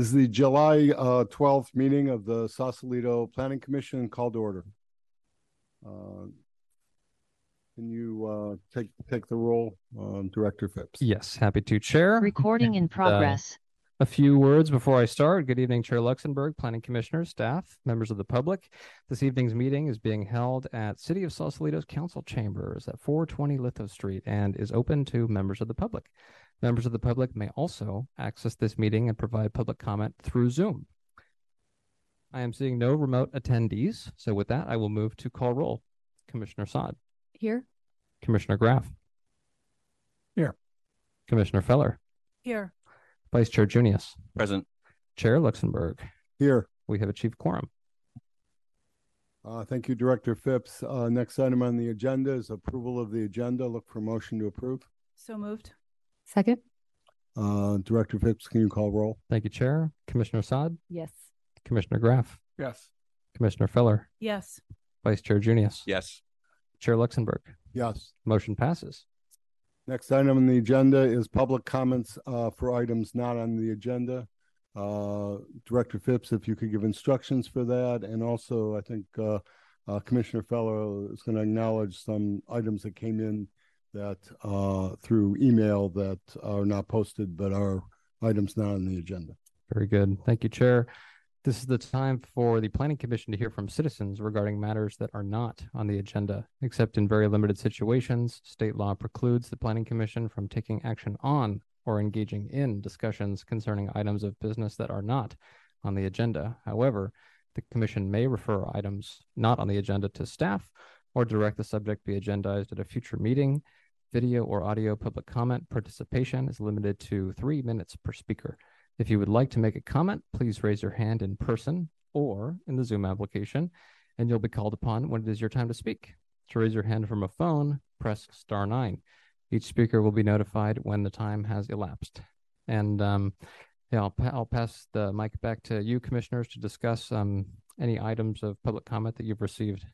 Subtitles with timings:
[0.00, 4.64] This is the July uh, 12th meeting of the Sausalito Planning Commission called to order.
[5.86, 6.24] Uh,
[7.74, 11.02] Can you uh, take, take the roll, um, Director Phipps?
[11.02, 12.18] Yes, happy to chair.
[12.18, 13.58] Recording in progress.
[14.02, 15.46] A few words before I start.
[15.46, 18.70] Good evening, Chair Luxembourg, Planning Commissioners, staff, members of the public.
[19.10, 23.86] This evening's meeting is being held at City of Sausalito's Council Chambers at 420 Litho
[23.86, 26.06] Street and is open to members of the public.
[26.62, 30.86] Members of the public may also access this meeting and provide public comment through Zoom.
[32.32, 35.82] I am seeing no remote attendees, so with that, I will move to call roll.
[36.28, 36.94] Commissioner Saad,
[37.32, 37.64] Here.
[38.22, 38.88] Commissioner Graff.
[40.36, 40.54] Here.
[41.26, 41.98] Commissioner Feller,
[42.42, 42.72] Here.
[43.32, 44.66] Vice Chair Junius, Present.
[45.16, 45.98] Chair Luxembourg.
[46.38, 46.68] Here.
[46.86, 47.70] We have achieved quorum.
[49.44, 50.82] Uh, Thank you, Director Phipps.
[50.82, 53.66] Uh, Next item on the agenda is approval of the agenda.
[53.66, 54.82] Look for motion to approve.
[55.14, 55.72] So moved.
[56.32, 56.58] Second?
[57.36, 59.18] Uh, Director Phipps, can you call roll?
[59.28, 59.90] Thank you, Chair.
[60.06, 61.10] Commissioner Saad, Yes.
[61.64, 62.88] Commissioner Graff, Yes.
[63.34, 64.60] Commissioner Feller, Yes.
[65.02, 66.22] Vice Chair Junius, Yes.
[66.78, 67.42] Chair Luxembourg.
[67.72, 68.12] Yes.
[68.24, 69.06] Motion passes.
[69.88, 74.28] Next item on the agenda is public comments uh, for items not on the agenda.
[74.76, 79.40] Uh, Director Phipps, if you could give instructions for that, and also I think uh,
[79.88, 83.48] uh, Commissioner Feller is going to acknowledge some items that came in
[83.92, 87.82] that uh, through email that are not posted but are
[88.22, 89.34] items not on the agenda.
[89.72, 90.18] Very good.
[90.24, 90.86] Thank you, Chair.
[91.42, 95.08] This is the time for the Planning Commission to hear from citizens regarding matters that
[95.14, 96.46] are not on the agenda.
[96.60, 101.62] Except in very limited situations, state law precludes the Planning Commission from taking action on
[101.86, 105.34] or engaging in discussions concerning items of business that are not
[105.82, 106.58] on the agenda.
[106.66, 107.10] However,
[107.54, 110.70] the Commission may refer items not on the agenda to staff
[111.14, 113.62] or direct the subject be agendized at a future meeting.
[114.12, 118.58] Video or audio public comment participation is limited to three minutes per speaker.
[118.98, 122.56] If you would like to make a comment, please raise your hand in person or
[122.66, 123.70] in the Zoom application,
[124.18, 126.14] and you'll be called upon when it is your time to speak.
[126.50, 129.00] To raise your hand from a phone, press star nine.
[129.52, 132.20] Each speaker will be notified when the time has elapsed.
[132.66, 133.32] And um,
[133.92, 137.46] yeah, I'll, I'll pass the mic back to you, commissioners, to discuss um,
[137.80, 139.84] any items of public comment that you've received.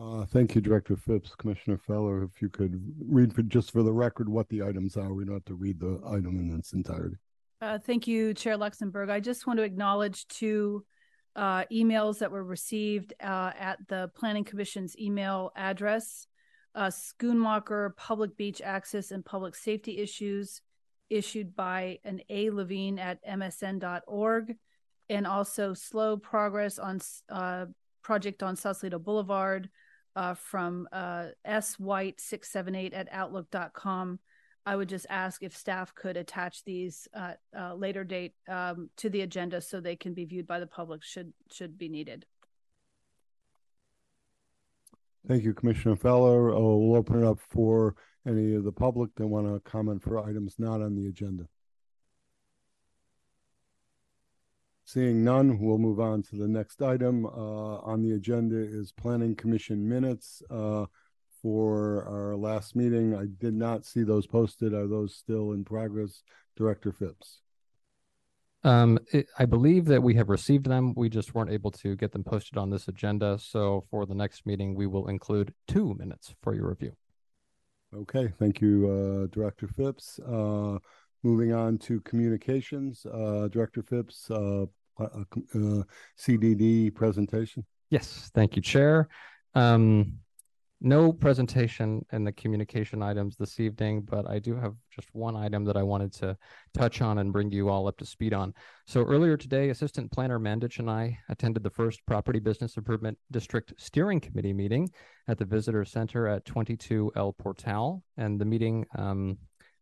[0.00, 1.34] Uh, Thank you, Director Phipps.
[1.34, 5.12] Commissioner Feller, if you could read for, just for the record what the items are.
[5.12, 7.16] We don't have to read the item in its entirety.
[7.60, 9.10] Uh, thank you, Chair Luxembourg.
[9.10, 10.84] I just want to acknowledge two
[11.34, 16.28] uh, emails that were received uh, at the Planning Commission's email address.
[16.76, 20.60] Uh, Schoonmaker Public Beach Access and Public Safety Issues
[21.10, 22.50] issued by an A.
[22.50, 24.54] Levine at msn.org
[25.08, 27.66] and also Slow Progress on uh,
[28.02, 29.68] Project on Sausalito Boulevard
[30.18, 31.78] uh, from uh, S.
[31.78, 34.18] White 678 at outlook.com.
[34.66, 39.08] I would just ask if staff could attach these at a later date um, to
[39.08, 42.26] the agenda so they can be viewed by the public should should be needed.
[45.28, 46.50] Thank you, Commissioner Feller.
[46.52, 47.94] Uh, We'll open it up for
[48.26, 51.44] any of the public that want to comment for items not on the agenda.
[54.88, 57.26] Seeing none, we'll move on to the next item.
[57.26, 60.86] Uh, On the agenda is Planning Commission minutes uh,
[61.42, 63.14] for our last meeting.
[63.14, 64.72] I did not see those posted.
[64.72, 66.22] Are those still in progress?
[66.56, 67.42] Director Phipps?
[68.64, 70.94] Um, it, I believe that we have received them.
[70.96, 73.38] We just weren't able to get them posted on this agenda.
[73.38, 76.96] So for the next meeting, we will include two minutes for your review.
[77.94, 80.18] Okay, thank you, uh, Director Phipps.
[80.20, 80.78] Uh,
[81.22, 84.64] moving on to communications, uh, Director Phipps, uh,
[84.98, 85.82] uh, uh,
[86.18, 87.64] CDD presentation.
[87.90, 89.08] Yes, thank you, Chair.
[89.54, 90.18] Um,
[90.80, 95.64] no presentation in the communication items this evening, but I do have just one item
[95.64, 96.36] that I wanted to
[96.72, 98.54] touch on and bring you all up to speed on.
[98.86, 103.72] So earlier today, Assistant Planner Mandich and I attended the first Property Business Improvement District
[103.76, 104.88] Steering Committee meeting
[105.26, 108.04] at the Visitor Center at 22 El Portal.
[108.16, 109.36] And the meeting, um,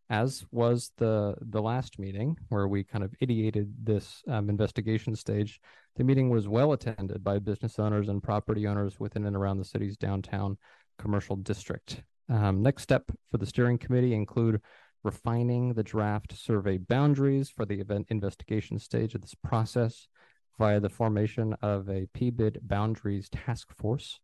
[0.08, 5.60] as was the the last meeting where we kind of ideated this um, investigation stage,
[5.97, 9.64] the meeting was well attended by business owners and property owners within and around the
[9.64, 10.56] city's downtown
[10.98, 12.03] commercial district.
[12.28, 14.60] Um, next step for the steering committee include
[15.03, 20.09] refining the draft survey boundaries for the event investigation stage of this process
[20.59, 24.18] via the formation of a PBID boundaries task force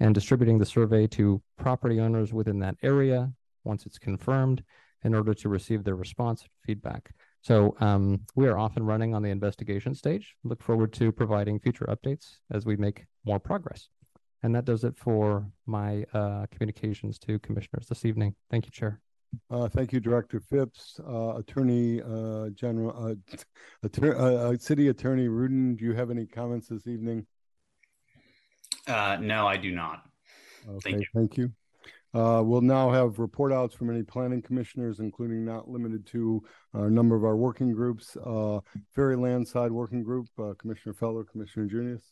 [0.00, 3.32] and distributing the survey to property owners within that area
[3.64, 4.62] once it's confirmed
[5.04, 7.10] in order to receive their response feedback.
[7.40, 10.34] So um, we are off and running on the investigation stage.
[10.44, 13.88] Look forward to providing future updates as we make more progress.
[14.42, 18.34] And that does it for my uh, communications to commissioners this evening.
[18.50, 19.00] Thank you, Chair.
[19.50, 21.00] Uh, thank you, Director Phipps.
[21.06, 23.36] Uh, Attorney uh, General, uh,
[23.86, 27.26] Attor- uh, uh, City Attorney Rudin, do you have any comments this evening?
[28.86, 30.04] Uh, no, I do not.
[30.68, 31.04] Okay, you.
[31.14, 31.52] Thank you.
[32.14, 36.42] Uh, we'll now have report outs from any planning commissioners, including not limited to
[36.74, 38.16] a number of our working groups.
[38.24, 38.60] Uh,
[38.94, 42.02] Ferry Landside Working Group, uh, Commissioner Feller, Commissioner Junius.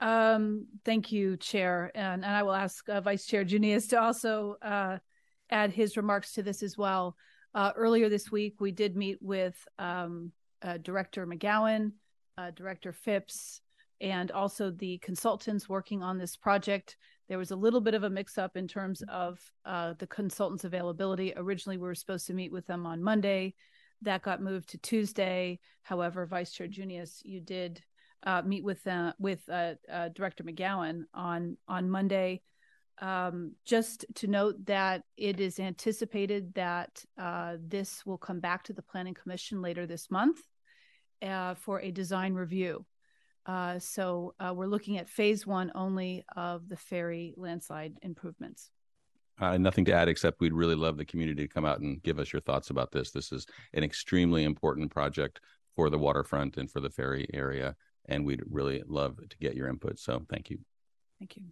[0.00, 4.56] Um, thank you, Chair, and, and I will ask uh, Vice Chair Junius to also
[4.62, 4.98] uh,
[5.50, 7.16] add his remarks to this as well.
[7.54, 10.30] Uh, earlier this week, we did meet with um,
[10.62, 11.92] uh, Director McGowan,
[12.36, 13.60] uh, Director Phipps,
[14.00, 16.96] and also the consultants working on this project.
[17.28, 21.34] There was a little bit of a mix-up in terms of uh, the consultants' availability.
[21.36, 23.54] Originally, we were supposed to meet with them on Monday.
[24.02, 25.58] That got moved to Tuesday.
[25.82, 27.82] However, Vice Chair Junius, you did
[28.22, 32.42] uh, meet with uh, with uh, uh, Director McGowan on on Monday.
[33.00, 38.72] Um, just to note that it is anticipated that uh, this will come back to
[38.72, 40.40] the Planning Commission later this month
[41.22, 42.84] uh, for a design review.
[43.46, 48.70] Uh, so uh, we're looking at phase one only of the ferry Landside improvements.
[49.40, 52.18] Uh, nothing to add except we'd really love the community to come out and give
[52.18, 53.10] us your thoughts about this.
[53.10, 55.40] This is an extremely important project
[55.76, 57.76] for the waterfront and for the ferry area,
[58.06, 59.98] and we'd really love to get your input.
[59.98, 60.58] So thank you.
[61.20, 61.44] Thank you.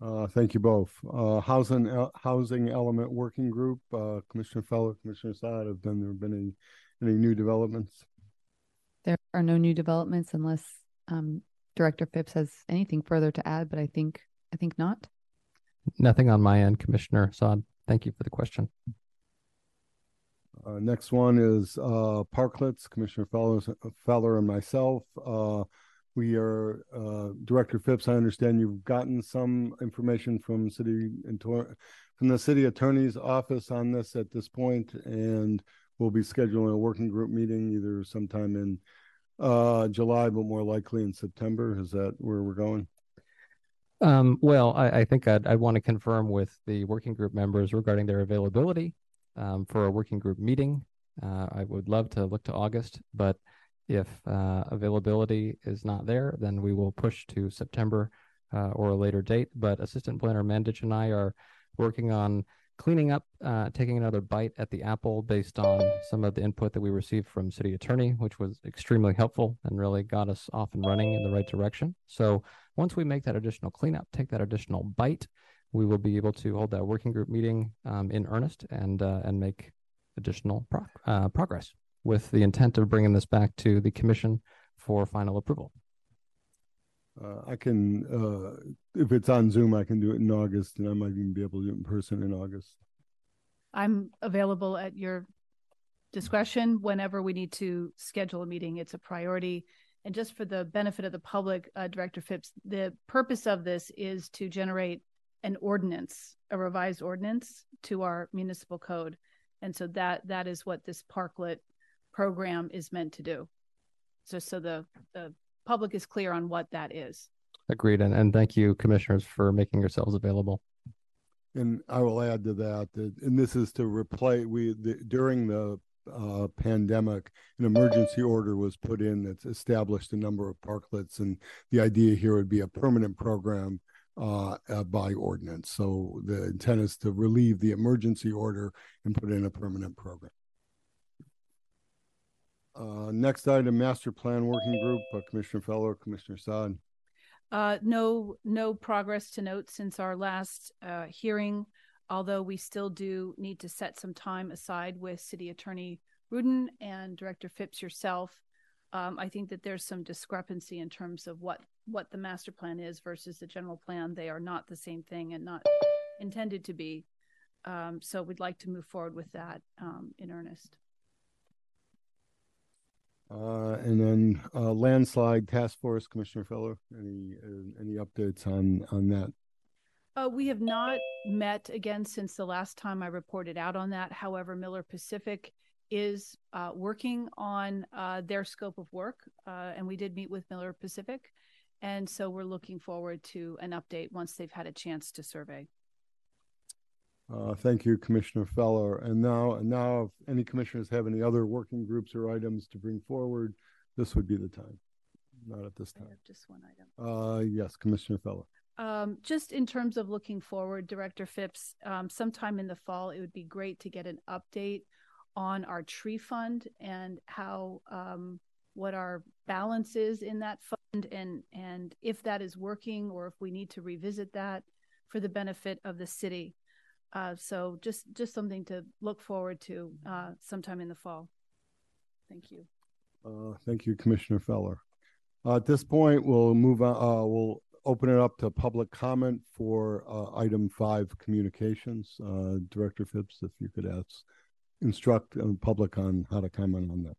[0.00, 0.92] Uh, thank you both.
[1.12, 6.12] Uh, housing uh, housing element working group, uh, Commissioner Feller, Commissioner Saad, have been there
[6.12, 8.04] been any any new developments?
[9.04, 10.62] There are no new developments unless
[11.08, 11.42] um,
[11.76, 14.20] Director Phipps has anything further to add, but I think
[14.52, 15.06] I think not.
[15.98, 17.62] Nothing on my end, Commissioner Saad.
[17.86, 18.68] Thank you for the question.
[20.66, 23.60] Uh, next one is uh, parklets, Commissioner Feller,
[24.04, 25.04] Feller and myself.
[25.24, 25.64] Uh,
[26.14, 28.08] we are uh, Director Phipps.
[28.08, 31.10] I understand you've gotten some information from city
[32.16, 35.62] from the city attorney's office on this at this point, and
[35.98, 38.78] we'll be scheduling a working group meeting either sometime in
[39.40, 41.78] uh, July, but more likely in September.
[41.78, 42.86] Is that where we're going?
[44.00, 47.72] Um, well, I, I think I'd, I'd want to confirm with the working group members
[47.72, 48.94] regarding their availability
[49.36, 50.84] um, for a working group meeting.
[51.22, 53.36] Uh, I would love to look to August, but
[53.88, 58.10] if uh, availability is not there, then we will push to September
[58.54, 59.48] uh, or a later date.
[59.56, 61.34] But Assistant Planner Mandich and I are
[61.76, 62.44] working on
[62.78, 66.72] cleaning up, uh, taking another bite at the apple based on some of the input
[66.72, 70.72] that we received from City Attorney, which was extremely helpful and really got us off
[70.74, 71.94] and running in the right direction.
[72.06, 72.42] So
[72.76, 75.26] once we make that additional cleanup, take that additional bite,
[75.72, 79.20] we will be able to hold that working group meeting um, in earnest and uh,
[79.24, 79.72] and make
[80.16, 80.66] additional
[81.06, 81.72] uh, progress
[82.04, 84.40] with the intent of bringing this back to the commission
[84.78, 85.72] for final approval.
[87.22, 88.60] Uh, I can, uh,
[88.94, 91.42] if it's on Zoom, I can do it in August, and I might even be
[91.42, 92.74] able to do it in person in August.
[93.74, 95.26] I'm available at your
[96.12, 98.76] discretion whenever we need to schedule a meeting.
[98.78, 99.64] It's a priority.
[100.04, 103.90] And just for the benefit of the public, uh, Director Phipps, the purpose of this
[103.96, 105.02] is to generate
[105.42, 109.16] an ordinance, a revised ordinance to our municipal code.
[109.60, 111.58] And so that that is what this parklet
[112.12, 113.48] program is meant to do.
[114.24, 115.34] So so the, the
[115.68, 117.28] public is clear on what that is.
[117.68, 118.00] Agreed.
[118.00, 120.62] And, and thank you, commissioners, for making yourselves available.
[121.54, 125.46] And I will add to that, that and this is to replace, we, the, during
[125.46, 125.78] the
[126.10, 131.20] uh, pandemic, an emergency order was put in that's established a number of parklets.
[131.20, 131.36] And
[131.70, 133.80] the idea here would be a permanent program
[134.16, 135.70] uh, uh, by ordinance.
[135.70, 138.72] So the intent is to relieve the emergency order
[139.04, 140.32] and put in a permanent program.
[142.78, 146.78] Uh, next item, master plan working group, uh, Commissioner Feller, Commissioner Saad.
[147.50, 151.66] Uh, no, no progress to note since our last uh, hearing,
[152.08, 157.16] although we still do need to set some time aside with City Attorney Rudin and
[157.16, 158.30] Director Phipps yourself.
[158.92, 162.78] Um, I think that there's some discrepancy in terms of what what the master plan
[162.78, 164.14] is versus the general plan.
[164.14, 165.64] They are not the same thing and not
[166.20, 167.06] intended to be.
[167.64, 170.76] Um, so we'd like to move forward with that um, in earnest.
[173.30, 176.78] Uh, and then uh, landslide task force, Commissioner Feller.
[176.98, 179.32] Any uh, any updates on on that?
[180.16, 184.12] Uh, we have not met again since the last time I reported out on that.
[184.12, 185.52] However, Miller Pacific
[185.90, 190.44] is uh, working on uh, their scope of work, uh, and we did meet with
[190.50, 191.32] Miller Pacific,
[191.82, 195.68] and so we're looking forward to an update once they've had a chance to survey.
[197.32, 198.98] Uh, thank you, Commissioner Feller.
[198.98, 203.00] And now, now, if any commissioners have any other working groups or items to bring
[203.06, 203.54] forward,
[203.96, 204.78] this would be the time.
[205.46, 206.08] Not at this I time.
[206.08, 207.06] have just one item.
[207.06, 208.44] Uh, yes, Commissioner Feller.
[208.78, 213.20] Um, just in terms of looking forward, Director Phipps, um, sometime in the fall, it
[213.20, 214.82] would be great to get an update
[215.36, 218.40] on our tree fund and how um,
[218.74, 223.34] what our balance is in that fund and and if that is working or if
[223.40, 224.62] we need to revisit that
[225.08, 226.54] for the benefit of the city.
[227.12, 231.28] Uh, so just just something to look forward to uh, sometime in the fall.
[232.28, 232.66] Thank you.
[233.24, 234.78] Uh, thank you, Commissioner Feller.
[235.44, 236.96] Uh, at this point, we'll move on.
[236.96, 242.16] Uh, we'll open it up to public comment for uh, item five, communications.
[242.22, 244.22] Uh, Director Phipps, if you could ask,
[244.82, 247.16] instruct the public on how to comment on that.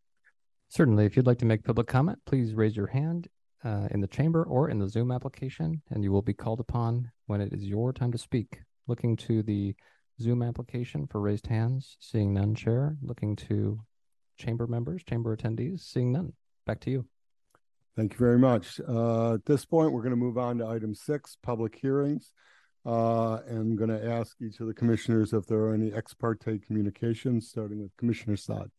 [0.68, 3.26] Certainly, if you'd like to make public comment, please raise your hand
[3.64, 7.10] uh, in the chamber or in the Zoom application, and you will be called upon
[7.26, 8.60] when it is your time to speak.
[8.86, 9.74] Looking to the
[10.20, 12.96] Zoom application for raised hands, seeing none, Chair.
[13.02, 13.80] Looking to
[14.38, 16.32] chamber members, chamber attendees, seeing none.
[16.66, 17.06] Back to you.
[17.96, 18.80] Thank you very much.
[18.88, 22.32] Uh, at this point, we're going to move on to item six, public hearings.
[22.86, 26.14] Uh, and I'm going to ask each of the commissioners if there are any ex
[26.14, 28.70] parte communications, starting with Commissioner Saad.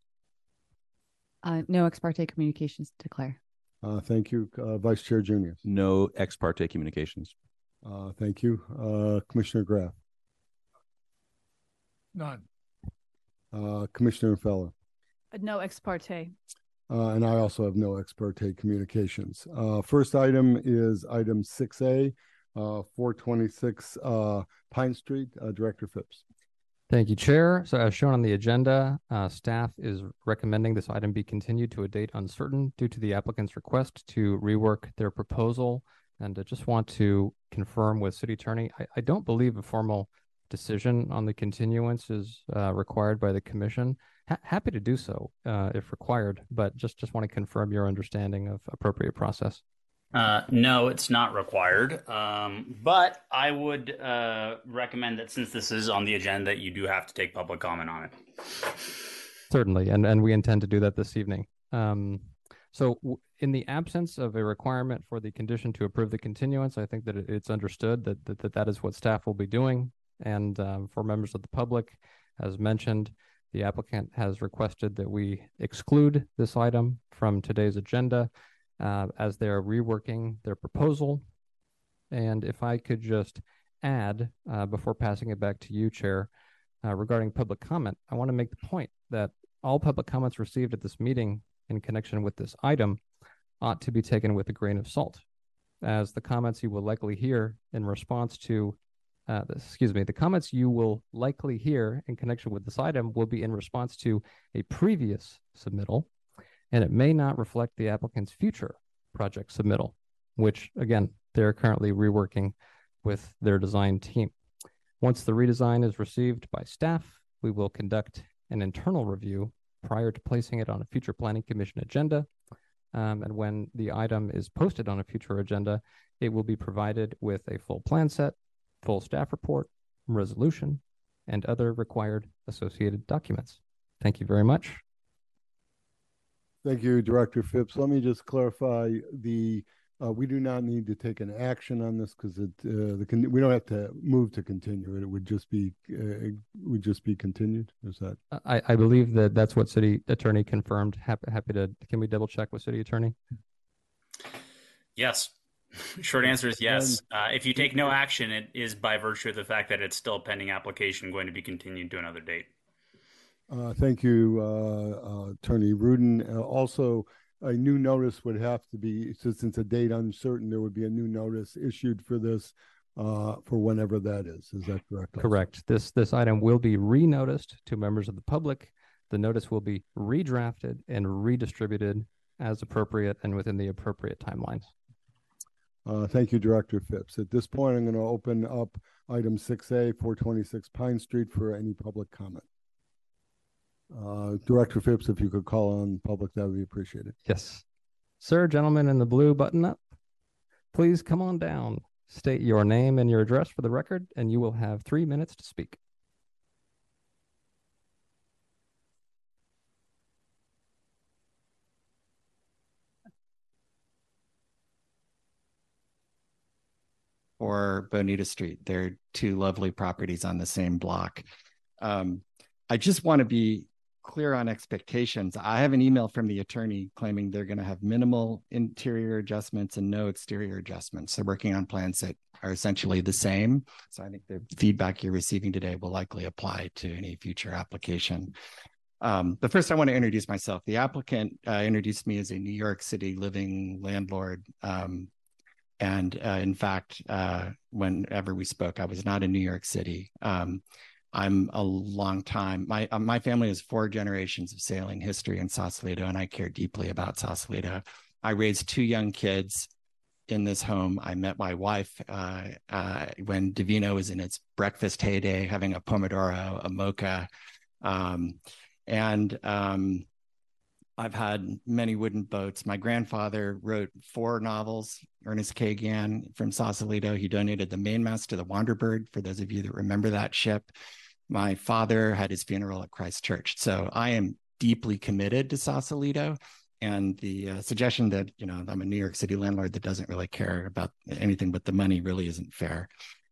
[1.44, 3.40] Uh, no ex parte communications to declare.
[3.84, 5.60] Uh, thank you, uh, Vice Chair Junius.
[5.64, 7.36] No ex parte communications.
[7.86, 9.92] Uh, thank you, uh, Commissioner Graf.
[12.14, 12.42] None.
[13.54, 14.72] Uh, Commissioner Feller.
[15.34, 16.32] Uh, no ex parte.
[16.90, 19.48] Uh, and I also have no ex parte communications.
[19.56, 22.14] Uh, first item is item 6A,
[22.56, 25.30] uh, 426 uh, Pine Street.
[25.42, 26.24] Uh, Director Phipps.
[26.90, 27.64] Thank you, Chair.
[27.66, 31.84] So as shown on the agenda, uh, staff is recommending this item be continued to
[31.84, 35.84] a date uncertain due to the applicant's request to rework their proposal.
[36.22, 40.10] And I just want to confirm with City Attorney, I, I don't believe a formal
[40.50, 43.98] decision on the continuance is uh, required by the commission.
[44.30, 47.88] Ha- happy to do so uh, if required, but just just want to confirm your
[47.88, 49.62] understanding of appropriate process.
[50.14, 52.08] Uh, no, it's not required.
[52.10, 56.86] Um, but I would uh, recommend that since this is on the agenda, you do
[56.86, 58.12] have to take public comment on it.
[59.52, 61.48] Certainly, and and we intend to do that this evening.
[61.72, 62.20] Um,
[62.74, 66.78] so, w- in the absence of a requirement for the condition to approve the continuance,
[66.78, 69.92] I think that it's understood that that that, that is what staff will be doing.
[70.24, 71.98] And um, for members of the public,
[72.40, 73.12] as mentioned,
[73.54, 78.30] the applicant has requested that we exclude this item from today's agenda
[78.80, 81.22] uh, as they are reworking their proposal.
[82.12, 83.42] And if I could just
[83.82, 86.30] add, uh, before passing it back to you, Chair,
[86.86, 89.32] uh, regarding public comment, I want to make the point that
[89.64, 93.00] all public comments received at this meeting in connection with this item
[93.62, 95.20] ought to be taken with a grain of salt,
[95.84, 98.76] as the comments you will likely hear in response to
[99.28, 103.26] uh, excuse me, the comments you will likely hear in connection with this item will
[103.26, 104.22] be in response to
[104.56, 106.04] a previous submittal,
[106.72, 108.76] and it may not reflect the applicant's future
[109.14, 109.94] project submittal,
[110.36, 112.52] which again, they're currently reworking
[113.04, 114.30] with their design team.
[115.00, 119.52] Once the redesign is received by staff, we will conduct an internal review
[119.88, 122.26] prior to placing it on a future planning commission agenda.
[122.94, 125.82] Um, and when the item is posted on a future agenda,
[126.20, 128.34] it will be provided with a full plan set,
[128.84, 129.70] full staff report,
[130.08, 130.82] resolution,
[131.28, 133.60] and other required associated documents.
[134.02, 134.72] Thank you very much.
[136.66, 137.76] Thank you, Director Phipps.
[137.76, 139.64] Let me just clarify the,
[140.04, 143.06] uh, we do not need to take an action on this because it, uh, the,
[143.08, 145.04] con- we don't have to move to continue it.
[145.04, 147.72] It would just be, uh, it would just be continued.
[147.88, 148.18] Is that?
[148.46, 150.98] I, I believe that that's what city attorney confirmed.
[151.02, 153.14] Happy, happy to, can we double check with city attorney?
[154.96, 155.30] Yes.
[156.02, 157.02] Short answer is yes.
[157.12, 159.96] Uh, if you take no action, it is by virtue of the fact that it's
[159.96, 162.46] still pending application going to be continued to another date.
[163.50, 166.28] Uh, thank you, uh, uh, Attorney Rudin.
[166.28, 167.06] Uh, also,
[167.42, 170.86] a new notice would have to be, so since a date uncertain, there would be
[170.86, 172.54] a new notice issued for this
[172.98, 174.52] uh, for whenever that is.
[174.54, 175.16] Is that correct?
[175.16, 175.28] also?
[175.28, 175.68] Correct.
[175.68, 178.72] This, this item will be re-noticed to members of the public.
[179.10, 182.06] The notice will be redrafted and redistributed
[182.40, 184.64] as appropriate and within the appropriate timelines.
[185.86, 187.18] Uh, thank you, Director Phipps.
[187.18, 188.78] At this point, I'm going to open up
[189.10, 192.44] item 6A, 426 Pine Street for any public comment.
[193.98, 197.14] Uh, Director Phipps, if you could call on public, that would be appreciated.
[197.26, 197.64] Yes.
[198.20, 199.80] Sir, gentleman in the blue button up,
[200.74, 201.80] please come on down.
[202.08, 205.36] State your name and your address for the record, and you will have three minutes
[205.36, 205.78] to speak.
[217.42, 218.60] or Bonita Street.
[218.66, 221.24] They're two lovely properties on the same block.
[221.82, 222.22] Um,
[222.70, 223.66] I just want to be
[224.04, 227.82] clear on expectations, I have an email from the attorney claiming they're going to have
[227.84, 231.16] minimal interior adjustments and no exterior adjustments.
[231.16, 233.64] They're working on plans that are essentially the same.
[233.90, 238.34] So I think the feedback you're receiving today will likely apply to any future application.
[239.02, 240.62] Um, but first, I want to introduce myself.
[240.66, 244.46] The applicant uh, introduced me as a New York City living landlord.
[244.62, 245.08] Um,
[245.80, 250.12] and uh, in fact, uh, whenever we spoke, I was not in New York City.
[250.22, 250.62] Um,
[251.14, 252.66] I'm a long time.
[252.68, 256.50] My uh, my family has four generations of sailing history in Sausalito, and I care
[256.50, 257.82] deeply about Sausalito.
[258.24, 259.68] I raised two young kids
[260.30, 261.00] in this home.
[261.04, 265.82] I met my wife uh, uh, when Divino was in its breakfast heyday, having a
[265.82, 267.28] pomodoro, a mocha,
[267.82, 268.40] um,
[268.88, 270.06] and um,
[270.98, 272.66] I've had many wooden boats.
[272.66, 275.00] My grandfather wrote four novels.
[275.26, 275.76] Ernest K.
[275.76, 277.16] Gann from Sausalito.
[277.16, 279.06] He donated the mainmast to the Wanderbird.
[279.12, 280.72] For those of you that remember that ship,
[281.32, 283.56] my father had his funeral at Christ Church.
[283.58, 286.38] So I am deeply committed to Sausalito.
[286.82, 290.10] And the uh, suggestion that you know I'm a New York City landlord that doesn't
[290.10, 292.90] really care about anything but the money really isn't fair.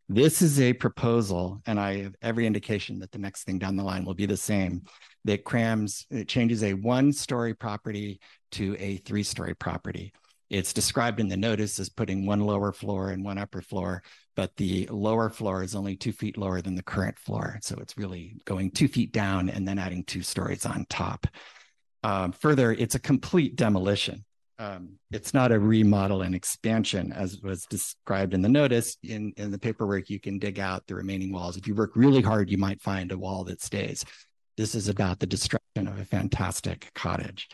[0.08, 3.84] This is a proposal, and I have every indication that the next thing down the
[3.84, 4.84] line will be the same.
[5.26, 8.20] That crams, it changes a one story property
[8.54, 10.14] to a three story property.
[10.50, 14.02] It's described in the notice as putting one lower floor and one upper floor,
[14.40, 17.60] but the lower floor is only two feet lower than the current floor.
[17.62, 21.28] So it's really going two feet down and then adding two stories on top.
[22.04, 24.24] Um, further, it's a complete demolition
[24.60, 28.98] um, it's not a remodel and expansion as was described in the notice.
[29.04, 31.56] In, in the paperwork, you can dig out the remaining walls.
[31.56, 34.04] If you work really hard, you might find a wall that stays.
[34.58, 37.48] This is about the destruction of a fantastic cottage.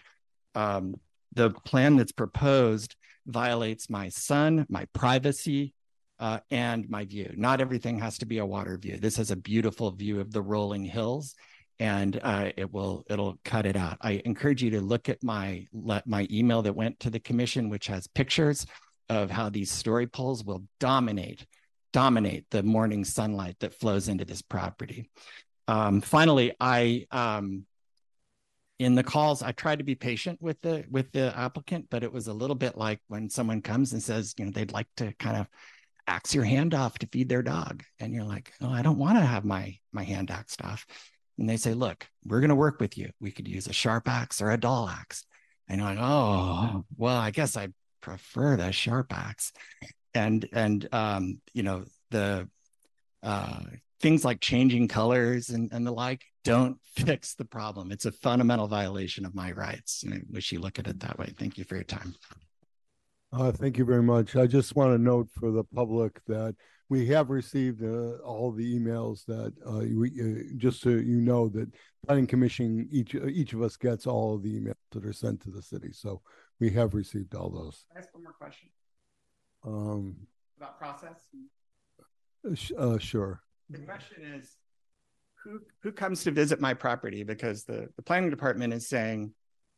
[0.55, 0.95] Um,
[1.33, 2.95] the plan that's proposed
[3.27, 5.75] violates my son my privacy,
[6.19, 7.33] uh, and my view.
[7.35, 8.97] Not everything has to be a water view.
[8.97, 11.35] This has a beautiful view of the rolling hills
[11.79, 13.97] and uh, it will it'll cut it out.
[14.01, 17.69] I encourage you to look at my let my email that went to the commission,
[17.69, 18.65] which has pictures
[19.09, 21.45] of how these story poles will dominate
[21.91, 25.09] dominate the morning sunlight that flows into this property.
[25.67, 27.65] Um, finally, I um,
[28.79, 32.11] in the calls I tried to be patient with the with the applicant, but it
[32.11, 35.13] was a little bit like when someone comes and says, you know, they'd like to
[35.19, 35.47] kind of
[36.07, 39.17] axe your hand off to feed their dog, and you're like, oh, I don't want
[39.17, 40.85] to have my my hand axed off
[41.37, 43.11] and they say, look, we're going to work with you.
[43.19, 45.25] We could use a sharp axe or a dull axe.
[45.67, 47.69] And you're like, oh, well, I guess I
[48.01, 49.51] prefer the sharp axe.
[50.13, 52.47] And, and, um, you know, the,
[53.21, 53.61] uh,
[53.99, 57.91] things like changing colors and, and the like don't fix the problem.
[57.91, 60.03] It's a fundamental violation of my rights.
[60.03, 61.33] And I wish you look at it that way.
[61.37, 62.15] Thank you for your time.
[63.37, 64.37] Uh, thank you very much.
[64.37, 66.55] I just want to note for the public that
[66.87, 71.49] we have received uh, all the emails that uh, we, uh, just so you know
[71.49, 71.69] that
[72.07, 75.41] planning commission each uh, each of us gets all of the emails that are sent
[75.41, 75.89] to the city.
[75.91, 76.21] So
[76.61, 77.83] we have received all those.
[77.93, 78.69] I ask one more question?
[79.65, 80.15] Um
[80.55, 81.19] about process?
[82.47, 83.41] uh, uh, sure.
[83.69, 84.55] The question is
[85.43, 87.23] who who comes to visit my property?
[87.23, 89.33] Because the the planning department is saying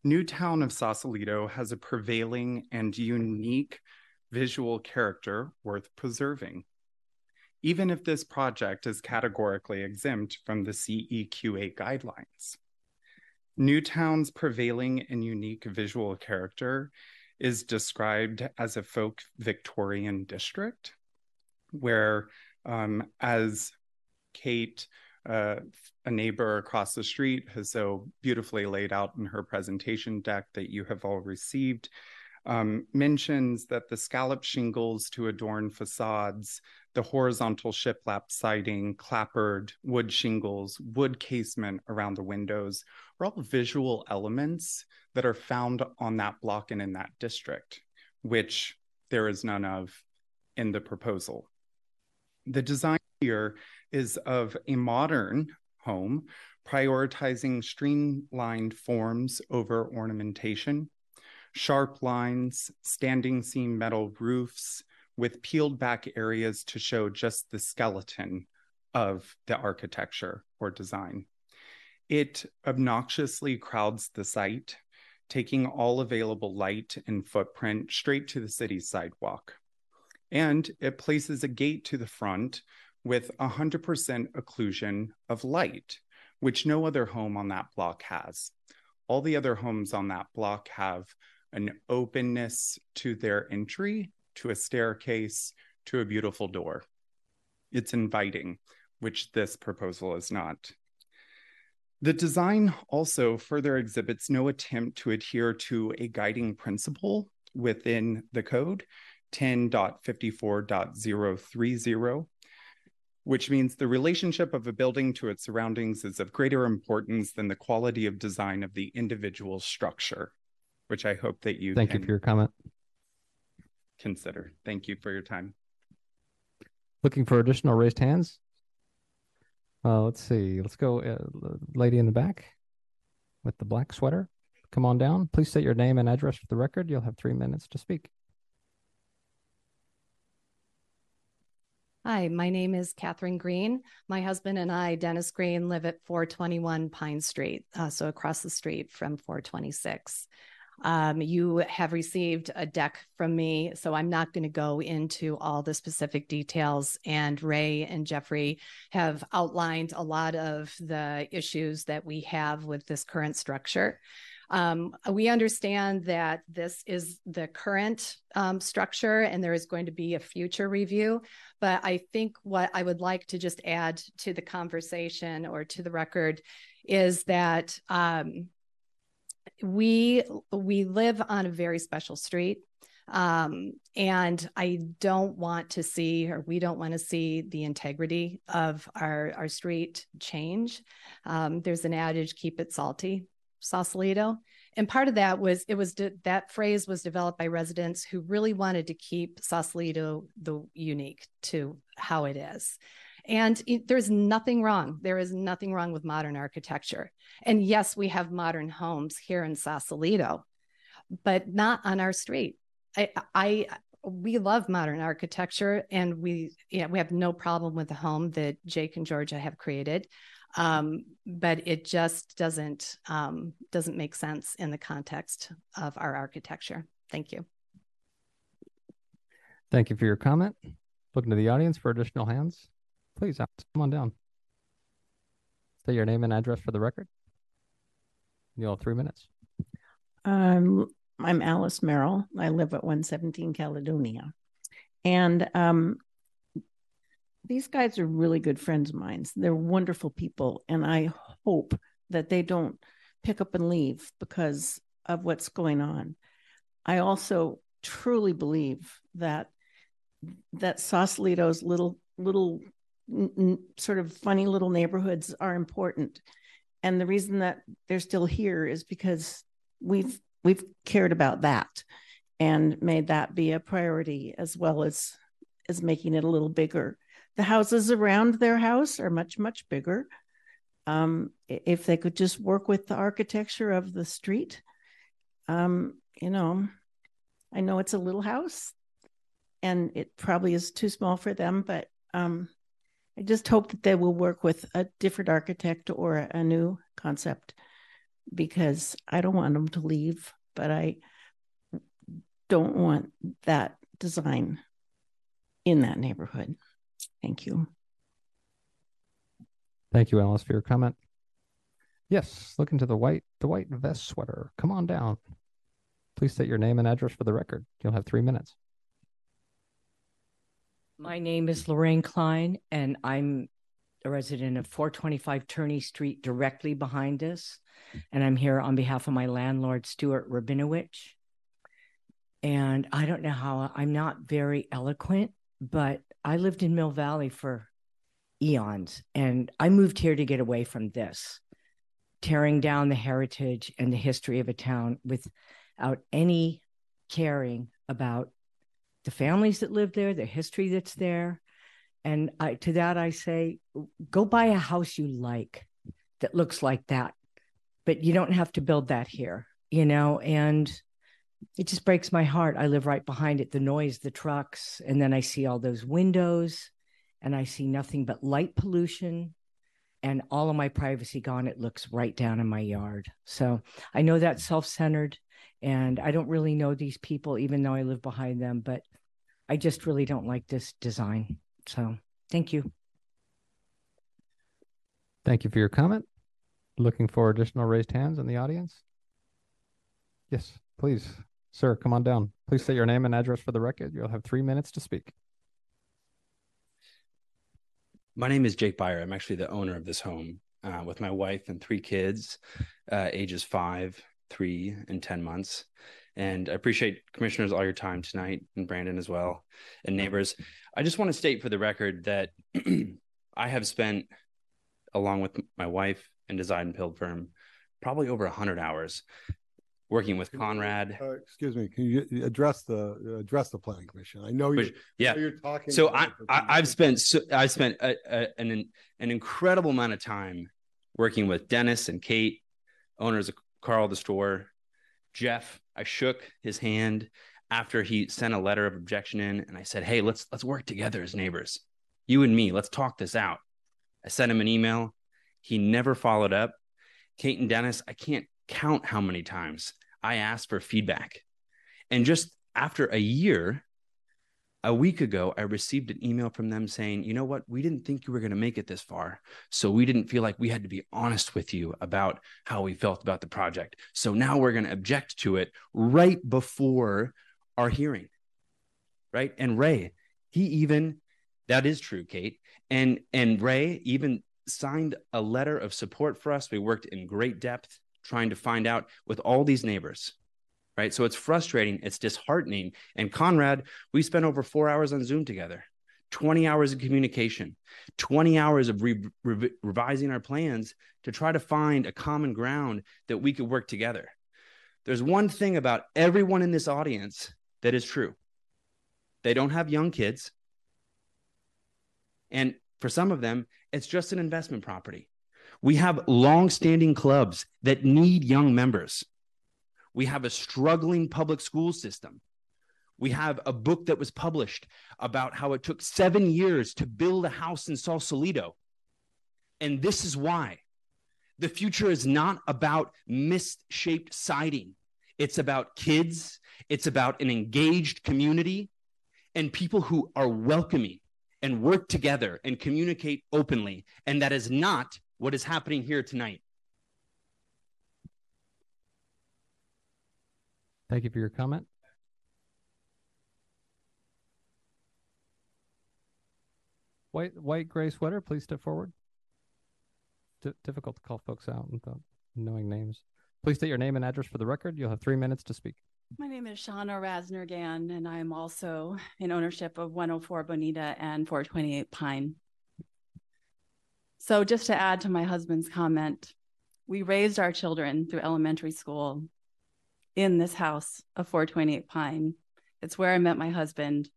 [0.01, 3.81] Newtown of Sausalito has a prevailing and unique
[4.31, 6.63] visual character worth preserving.
[7.61, 12.55] Even if this project is categorically exempt from the CEQA guidelines.
[13.57, 16.93] Newtown's prevailing and unique visual character
[17.39, 20.93] is described as a folk Victorian district,
[21.71, 22.27] where,
[22.65, 23.71] um, as
[24.33, 24.87] Kate,
[25.27, 25.57] uh,
[26.05, 30.69] a neighbor across the street, has so beautifully laid out in her presentation deck that
[30.69, 31.89] you have all received,
[32.45, 36.61] um, mentions that the scallop shingles to adorn facades,
[36.93, 42.85] the horizontal shiplap siding, clapboard, wood shingles, wood casement around the windows
[43.19, 47.81] are all visual elements that are found on that block and in that district,
[48.21, 48.77] which
[49.09, 49.91] there is none of
[50.55, 51.49] in the proposal.
[52.45, 53.55] The design here
[53.91, 55.47] is of a modern
[55.79, 56.27] home,
[56.67, 60.89] prioritizing streamlined forms over ornamentation
[61.55, 64.83] sharp lines, standing seam metal roofs
[65.15, 68.45] with peeled back areas to show just the skeleton
[68.93, 71.25] of the architecture or design.
[72.09, 74.75] It obnoxiously crowds the site,
[75.29, 79.55] taking all available light and footprint straight to the city's sidewalk.
[80.31, 82.61] And it places a gate to the front
[83.03, 85.99] with 100% occlusion of light,
[86.39, 88.51] which no other home on that block has.
[89.07, 91.05] All the other homes on that block have
[91.53, 95.53] an openness to their entry, to a staircase,
[95.85, 96.83] to a beautiful door.
[97.71, 98.57] It's inviting,
[98.99, 100.71] which this proposal is not.
[102.05, 108.43] The design also further exhibits no attempt to adhere to a guiding principle within the
[108.43, 108.85] code
[109.31, 112.27] 10.54.030
[113.23, 117.47] which means the relationship of a building to its surroundings is of greater importance than
[117.47, 120.31] the quality of design of the individual structure,
[120.89, 122.51] which I hope that you Thank you for your comment.
[123.97, 124.53] consider.
[124.63, 125.55] Thank you for your time.
[127.01, 128.37] Looking for additional raised hands?
[129.85, 130.59] Uh, let's see.
[130.61, 131.17] Let's go, uh,
[131.75, 132.45] lady in the back
[133.43, 134.27] with the black sweater.
[134.71, 135.29] Come on down.
[135.31, 136.89] Please state your name and address for the record.
[136.89, 138.09] You'll have three minutes to speak.
[142.03, 143.81] Hi, my name is Catherine Green.
[144.07, 148.49] My husband and I, Dennis Green, live at 421 Pine Street, uh, so across the
[148.49, 150.27] street from 426.
[150.81, 155.37] Um, you have received a deck from me, so I'm not going to go into
[155.37, 156.97] all the specific details.
[157.05, 158.59] And Ray and Jeffrey
[158.91, 163.99] have outlined a lot of the issues that we have with this current structure.
[164.49, 169.91] Um, we understand that this is the current um, structure and there is going to
[169.91, 171.21] be a future review.
[171.59, 175.81] But I think what I would like to just add to the conversation or to
[175.81, 176.41] the record
[176.87, 178.49] is that um,
[179.61, 182.59] we we live on a very special street
[183.07, 188.41] um, and i don't want to see or we don't want to see the integrity
[188.47, 190.81] of our our street change
[191.25, 193.25] um, there's an adage keep it salty
[193.65, 194.37] Sausalito.
[194.77, 198.21] And part of that was it was de- that phrase was developed by residents who
[198.21, 202.77] really wanted to keep Sausalito the unique to how it is.
[203.27, 204.99] And it, there's nothing wrong.
[205.01, 207.11] There is nothing wrong with modern architecture.
[207.43, 210.45] And yes, we have modern homes here in Sausalito,
[211.23, 212.57] but not on our street.
[212.97, 213.67] I, I
[214.03, 218.63] we love modern architecture and we yeah, we have no problem with the home that
[218.65, 220.07] Jake and Georgia have created
[220.57, 226.85] um, but it just doesn't um, doesn't make sense in the context of our architecture.
[227.11, 227.45] Thank you.
[229.71, 230.55] Thank you for your comment.
[231.13, 232.67] Looking to the audience for additional hands.
[233.17, 234.11] Please come on down.
[235.85, 237.07] Say your name and address for the record.
[238.57, 239.27] You'll have three minutes.
[240.23, 240.87] Um,
[241.19, 242.27] I'm Alice Merrill.
[242.37, 244.33] I live at 117 Caledonia.
[245.03, 245.97] And um,
[247.45, 249.25] these guys are really good friends of mine.
[249.35, 250.63] They're wonderful people.
[250.67, 251.11] And I
[251.45, 252.77] hope that they don't
[253.23, 256.15] pick up and leave because of what's going on.
[256.85, 259.49] I also truly believe that
[260.53, 262.61] that Sausalito's little little
[263.11, 266.21] n- sort of funny little neighborhoods are important.
[266.83, 269.43] And the reason that they're still here is because
[269.81, 271.83] we've we've cared about that
[272.39, 275.13] and made that be a priority as well as
[275.67, 276.97] as making it a little bigger
[277.35, 280.07] the houses around their house are much, much bigger.
[280.87, 284.61] Um, if they could just work with the architecture of the street,
[285.47, 286.67] um, you know,
[287.53, 288.71] I know it's a little house
[289.61, 292.47] and it probably is too small for them, but um,
[293.17, 297.53] I just hope that they will work with a different architect or a new concept
[298.33, 300.97] because I don't want them to leave, but I
[302.49, 303.11] don't want
[303.43, 304.59] that design
[305.63, 306.55] in that neighborhood.
[307.21, 307.67] Thank you.
[309.93, 310.95] Thank you, Alice, for your comment.
[312.09, 314.51] Yes, look into the white the white vest sweater.
[314.57, 315.17] Come on down.
[316.15, 317.65] Please state your name and address for the record.
[317.83, 318.55] You'll have three minutes.
[320.97, 323.49] My name is Lorraine Klein, and I'm
[324.05, 327.59] a resident of 425 Turney Street, directly behind us.
[328.13, 331.09] And I'm here on behalf of my landlord, Stuart Rabinowitz.
[332.43, 337.29] And I don't know how I'm not very eloquent, but I lived in Mill Valley
[337.29, 337.67] for
[338.41, 341.39] eons and I moved here to get away from this,
[342.21, 346.61] tearing down the heritage and the history of a town without any
[347.09, 348.29] caring about
[349.05, 351.41] the families that live there, the history that's there.
[352.03, 353.59] And I, to that, I say,
[354.11, 355.65] go buy a house you like
[356.19, 357.13] that looks like that,
[357.85, 360.19] but you don't have to build that here, you know?
[360.19, 360.71] And
[361.57, 362.57] it just breaks my heart.
[362.57, 365.85] I live right behind it, the noise, the trucks, and then I see all those
[365.85, 366.69] windows
[367.21, 369.33] and I see nothing but light pollution
[370.03, 371.47] and all of my privacy gone.
[371.47, 373.11] It looks right down in my yard.
[373.25, 373.61] So
[373.93, 375.17] I know that's self centered
[375.61, 378.81] and I don't really know these people, even though I live behind them, but
[379.47, 381.37] I just really don't like this design.
[381.67, 381.97] So
[382.31, 382.71] thank you.
[385.23, 386.05] Thank you for your comment.
[386.77, 388.83] Looking for additional raised hands in the audience?
[390.29, 391.07] Yes, please.
[391.51, 392.31] Sir, come on down.
[392.47, 393.93] Please state your name and address for the record.
[393.93, 395.13] You'll have three minutes to speak.
[398.15, 399.01] My name is Jake Byer.
[399.01, 402.39] I'm actually the owner of this home uh, with my wife and three kids,
[402.91, 405.65] uh, ages five, three, and 10 months.
[406.17, 409.43] And I appreciate commissioners all your time tonight and Brandon as well
[409.83, 410.35] and neighbors.
[410.75, 412.29] I just want to state for the record that
[413.37, 414.05] I have spent,
[414.93, 417.29] along with my wife and design build firm,
[417.81, 419.03] probably over 100 hours
[419.89, 420.97] working with Conrad.
[420.99, 424.23] Uh, excuse me, can you address the address the planning commission?
[424.25, 425.15] I know you're Which- yeah.
[425.15, 425.73] You're talking.
[425.73, 430.03] So I, I, I've spent so, I've spent a, a, an an incredible amount of
[430.03, 430.49] time
[430.97, 432.41] working with Dennis and Kate,
[432.99, 434.47] owners of Carl the store,
[435.15, 435.59] Jeff.
[435.75, 437.09] I shook his hand
[437.49, 440.65] after he sent a letter of objection in, and I said, "Hey, let's let's work
[440.65, 441.61] together as neighbors,
[442.05, 442.51] you and me.
[442.51, 443.39] Let's talk this out."
[444.05, 444.93] I sent him an email.
[445.41, 446.53] He never followed up.
[447.17, 449.73] Kate and Dennis, I can't count how many times
[450.03, 451.21] I asked for feedback.
[451.89, 453.63] And just after a year,
[454.65, 457.43] a week ago, I received an email from them saying, you know what?
[457.47, 459.21] We didn't think you were going to make it this far.
[459.51, 462.73] So we didn't feel like we had to be honest with you about how we
[462.73, 463.75] felt about the project.
[463.93, 467.13] So now we're going to object to it right before
[467.55, 468.09] our hearing.
[469.13, 469.33] Right.
[469.37, 469.93] And Ray,
[470.31, 470.97] he even,
[471.47, 472.39] that is true, Kate.
[472.69, 476.49] And, and Ray even signed a letter of support for us.
[476.49, 480.13] We worked in great depth trying to find out with all these neighbors
[480.77, 480.93] right?
[480.93, 482.73] So it's frustrating, it's disheartening.
[482.95, 485.63] And Conrad, we spent over four hours on Zoom together,
[486.11, 487.55] 20 hours of communication,
[487.97, 492.83] 20 hours of re- re- revising our plans to try to find a common ground
[493.07, 494.09] that we could work together.
[494.85, 498.15] There's one thing about everyone in this audience that is true
[499.23, 500.31] they don't have young kids.
[502.29, 505.09] And for some of them, it's just an investment property.
[505.63, 509.03] We have long-standing clubs that need young members.
[509.95, 512.19] We have a struggling public school system.
[512.97, 514.67] We have a book that was published
[514.99, 518.55] about how it took seven years to build a house in Sausalito.
[519.61, 520.59] And this is why
[521.39, 524.75] the future is not about misshaped siding.
[525.17, 528.69] It's about kids, it's about an engaged community
[529.33, 530.99] and people who are welcoming
[531.41, 533.85] and work together and communicate openly.
[534.05, 536.41] And that is not what is happening here tonight.
[540.89, 541.65] Thank you for your comment.
[547.11, 548.91] White white gray sweater, please step forward.
[550.43, 552.01] D- difficult to call folks out without
[552.35, 553.03] knowing names.
[553.43, 554.77] Please state your name and address for the record.
[554.77, 555.75] You'll have three minutes to speak.
[556.19, 561.27] My name is Shauna Rasnergan, and I am also in ownership of 104 Bonita and
[561.27, 562.35] 428 Pine.
[564.19, 566.33] So, just to add to my husband's comment,
[566.87, 569.23] we raised our children through elementary school
[570.15, 572.33] in this house of 428 Pine.
[572.81, 574.09] It's where I met my husband,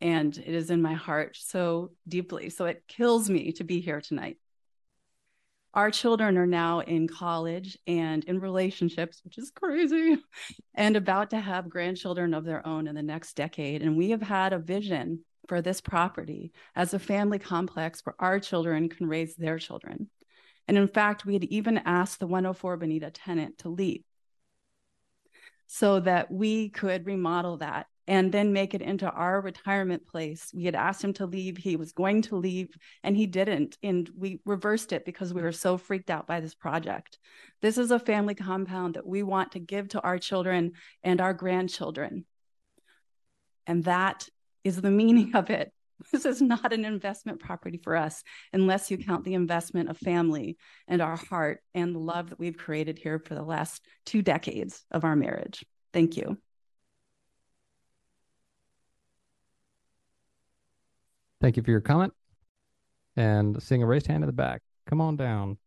[0.00, 2.50] and it is in my heart so deeply.
[2.50, 4.38] So, it kills me to be here tonight.
[5.74, 10.16] Our children are now in college and in relationships, which is crazy,
[10.74, 13.82] and about to have grandchildren of their own in the next decade.
[13.82, 18.40] And we have had a vision for this property as a family complex where our
[18.40, 20.08] children can raise their children.
[20.66, 24.02] And in fact, we had even asked the 104 Bonita tenant to leave
[25.66, 30.50] so that we could remodel that and then make it into our retirement place.
[30.54, 31.56] We had asked him to leave.
[31.56, 32.68] He was going to leave
[33.02, 33.76] and he didn't.
[33.82, 37.18] And we reversed it because we were so freaked out by this project.
[37.62, 41.34] This is a family compound that we want to give to our children and our
[41.34, 42.24] grandchildren.
[43.66, 44.28] And that
[44.62, 45.72] is the meaning of it.
[46.12, 50.56] This is not an investment property for us unless you count the investment of family
[50.86, 54.84] and our heart and the love that we've created here for the last two decades
[54.90, 55.64] of our marriage.
[55.92, 56.36] Thank you.
[61.40, 62.12] Thank you for your comment.
[63.16, 65.58] And seeing a raised hand in the back, come on down.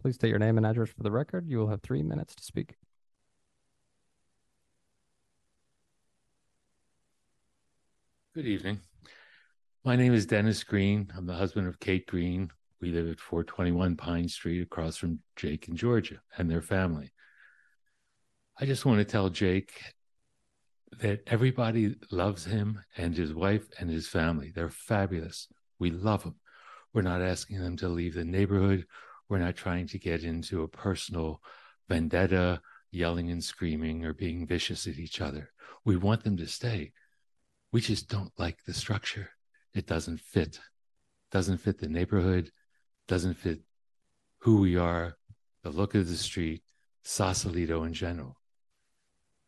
[0.00, 1.46] Please state your name and address for the record.
[1.48, 2.76] You will have three minutes to speak.
[8.34, 8.80] Good evening.
[9.82, 11.10] My name is Dennis Green.
[11.16, 12.50] I'm the husband of Kate Green.
[12.82, 17.12] We live at 421 Pine Street across from Jake and Georgia and their family.
[18.58, 19.80] I just want to tell Jake
[20.98, 24.52] that everybody loves him and his wife and his family.
[24.54, 25.48] They're fabulous.
[25.78, 26.34] We love them.
[26.92, 28.84] We're not asking them to leave the neighborhood.
[29.30, 31.40] We're not trying to get into a personal
[31.88, 35.52] vendetta, yelling and screaming or being vicious at each other.
[35.86, 36.92] We want them to stay.
[37.72, 39.30] We just don't like the structure.
[39.74, 40.58] It doesn't fit.
[41.30, 42.50] Doesn't fit the neighborhood,
[43.06, 43.60] doesn't fit
[44.38, 45.16] who we are,
[45.62, 46.62] the look of the street,
[47.04, 48.40] Sausalito in general.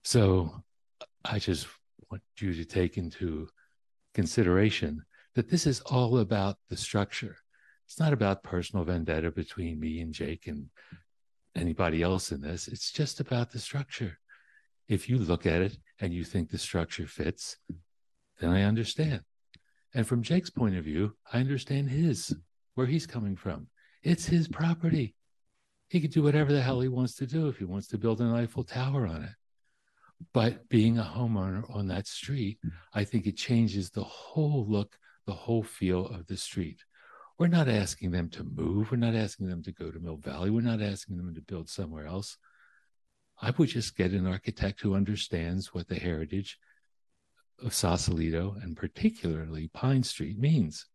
[0.04, 0.62] So
[1.24, 1.66] I just
[2.10, 3.48] want you to take into
[4.14, 5.04] consideration
[5.34, 7.36] that this is all about the structure.
[7.86, 10.66] It's not about personal vendetta between me and Jake and
[11.56, 12.68] anybody else in this.
[12.68, 14.18] It's just about the structure.
[14.88, 17.56] If you look at it and you think the structure fits,
[18.40, 19.22] then I understand.
[19.94, 22.34] And from Jake's point of view, I understand his,
[22.74, 23.68] where he's coming from.
[24.02, 25.14] It's his property.
[25.88, 28.20] He could do whatever the hell he wants to do if he wants to build
[28.20, 29.34] an Eiffel Tower on it.
[30.32, 32.58] But being a homeowner on that street,
[32.94, 36.84] I think it changes the whole look, the whole feel of the street.
[37.38, 38.90] We're not asking them to move.
[38.90, 40.50] We're not asking them to go to Mill Valley.
[40.50, 42.38] We're not asking them to build somewhere else.
[43.40, 46.58] I would just get an architect who understands what the heritage
[47.60, 50.86] of Sausalito and particularly Pine Street means.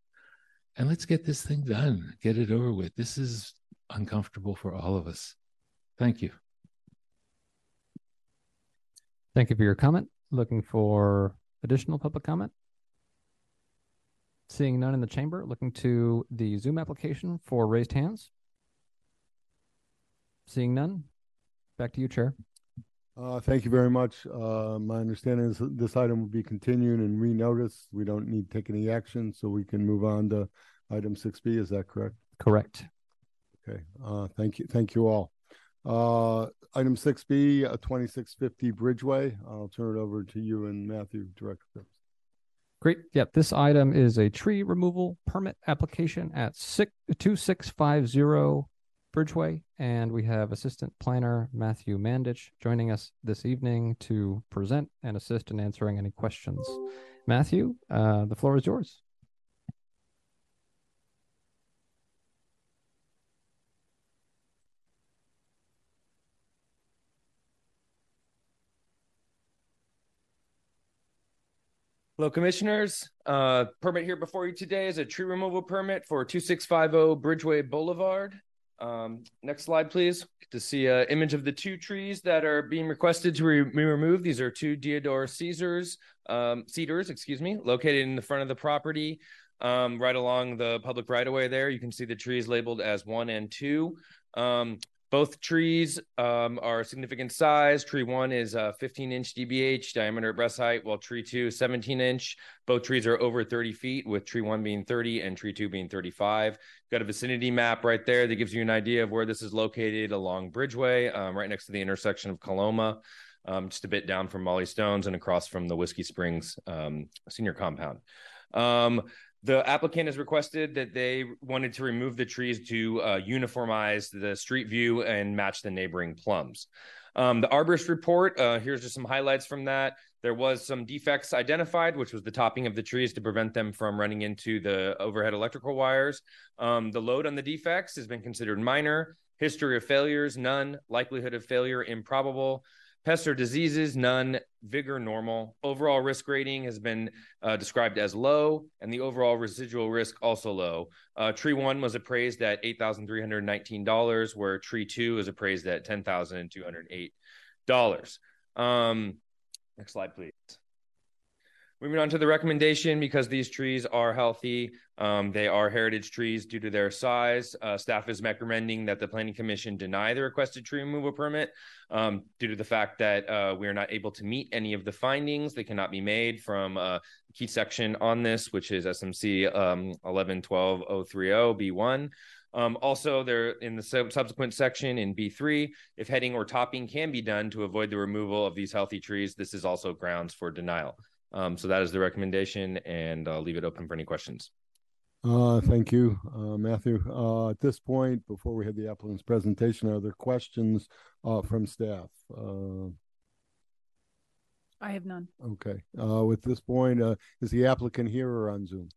[0.75, 2.95] And let's get this thing done, get it over with.
[2.95, 3.53] This is
[3.89, 5.35] uncomfortable for all of us.
[5.97, 6.31] Thank you.
[9.33, 10.09] Thank you for your comment.
[10.31, 12.51] Looking for additional public comment?
[14.49, 18.31] Seeing none in the chamber, looking to the Zoom application for raised hands.
[20.47, 21.03] Seeing none,
[21.77, 22.33] back to you, Chair.
[23.20, 24.28] Uh, thank you very much.
[24.28, 27.88] Uh, my understanding is this item will be continued and renoticed.
[27.91, 30.47] We don't need to take any action, so we can move on to
[30.91, 31.57] item six B.
[31.57, 32.15] Is that correct?
[32.38, 32.86] Correct.
[33.68, 33.82] Okay.
[34.05, 34.68] Uh, thank you.
[34.70, 35.32] Thank you all.
[35.84, 39.36] Uh, item six B, uh, twenty-six fifty Bridgeway.
[39.47, 41.88] I'll turn it over to you and Matthew, Director.
[42.82, 42.99] Great.
[43.13, 43.34] Yep.
[43.34, 48.70] This item is a tree removal permit application at six two six five zero
[49.18, 55.18] Bridgeway, and we have Assistant Planner Matthew Mandich joining us this evening to present and
[55.18, 56.63] assist in answering any questions.
[57.26, 59.01] Matthew, uh, the floor is yours.
[72.18, 73.09] Hello, commissioners.
[73.26, 78.39] Uh, permit here before you today is a tree removal permit for 2650 Bridgeway Boulevard.
[78.80, 80.25] Um, next slide, please.
[80.51, 83.84] To see an image of the two trees that are being requested to re- be
[83.84, 84.23] removed.
[84.23, 85.97] These are two Deodar Caesars,
[86.30, 89.19] um, cedars, excuse me, located in the front of the property,
[89.59, 91.69] um, right along the public right of way there.
[91.69, 93.97] You can see the trees labeled as one and two.
[95.07, 97.83] Um, both trees um, are significant size.
[97.83, 102.01] Tree one is a 15 inch DBH diameter at breast height, while tree two 17
[102.01, 102.37] inch.
[102.65, 105.89] Both trees are over 30 feet, with tree one being 30 and tree two being
[105.89, 106.57] 35.
[106.91, 109.53] Got a vicinity map right there that gives you an idea of where this is
[109.53, 112.99] located along Bridgeway, um, right next to the intersection of Coloma,
[113.45, 117.07] um, just a bit down from Mollie Stone's and across from the Whiskey Springs um,
[117.29, 117.99] senior compound.
[119.47, 124.35] The applicant has requested that they wanted to remove the trees to uh, uniformize the
[124.35, 126.67] street view and match the neighboring plums.
[127.15, 129.93] Um, the arborist report, uh, here's just some highlights from that.
[130.21, 133.71] There was some defects identified, which was the topping of the trees to prevent them
[133.71, 136.21] from running into the overhead electrical wires.
[136.59, 139.15] Um, the load on the defects has been considered minor.
[139.37, 140.77] History of failures, none.
[140.89, 142.65] Likelihood of failure, improbable.
[143.05, 144.39] Pests or diseases, none.
[144.63, 145.55] Vigor, normal.
[145.63, 147.09] Overall risk rating has been
[147.41, 150.89] uh, described as low, and the overall residual risk also low.
[151.15, 158.61] Uh, tree one was appraised at $8,319, where tree two is appraised at $10,208.
[158.61, 159.15] Um,
[159.77, 160.33] next slide, please.
[161.80, 166.47] Moving on to the recommendation, because these trees are healthy, um, they are heritage trees
[166.47, 167.55] due to their size.
[167.61, 171.51] Uh, staff is recommending that the Planning Commission deny the requested tree removal permit
[171.91, 174.86] um, due to the fact that uh, we are not able to meet any of
[174.86, 175.53] the findings.
[175.53, 176.97] They cannot be made from uh,
[177.36, 182.09] key section on this, which is SMC um, 1112.030B1.
[182.55, 187.11] Um, also, there in the sub- subsequent section in B3, if heading or topping can
[187.11, 190.49] be done to avoid the removal of these healthy trees, this is also grounds for
[190.49, 190.97] denial.
[191.34, 194.51] Um, so that is the recommendation, and I'll leave it open for any questions.
[195.23, 197.03] Uh, thank you, uh, Matthew.
[197.09, 200.88] Uh, at this point, before we have the applicant's presentation, are there questions
[201.25, 202.09] uh, from staff?
[202.36, 202.89] Uh,
[204.80, 205.28] I have none.
[205.43, 205.82] okay.
[205.99, 208.89] Uh, with this point, uh, is the applicant here or on Zoom?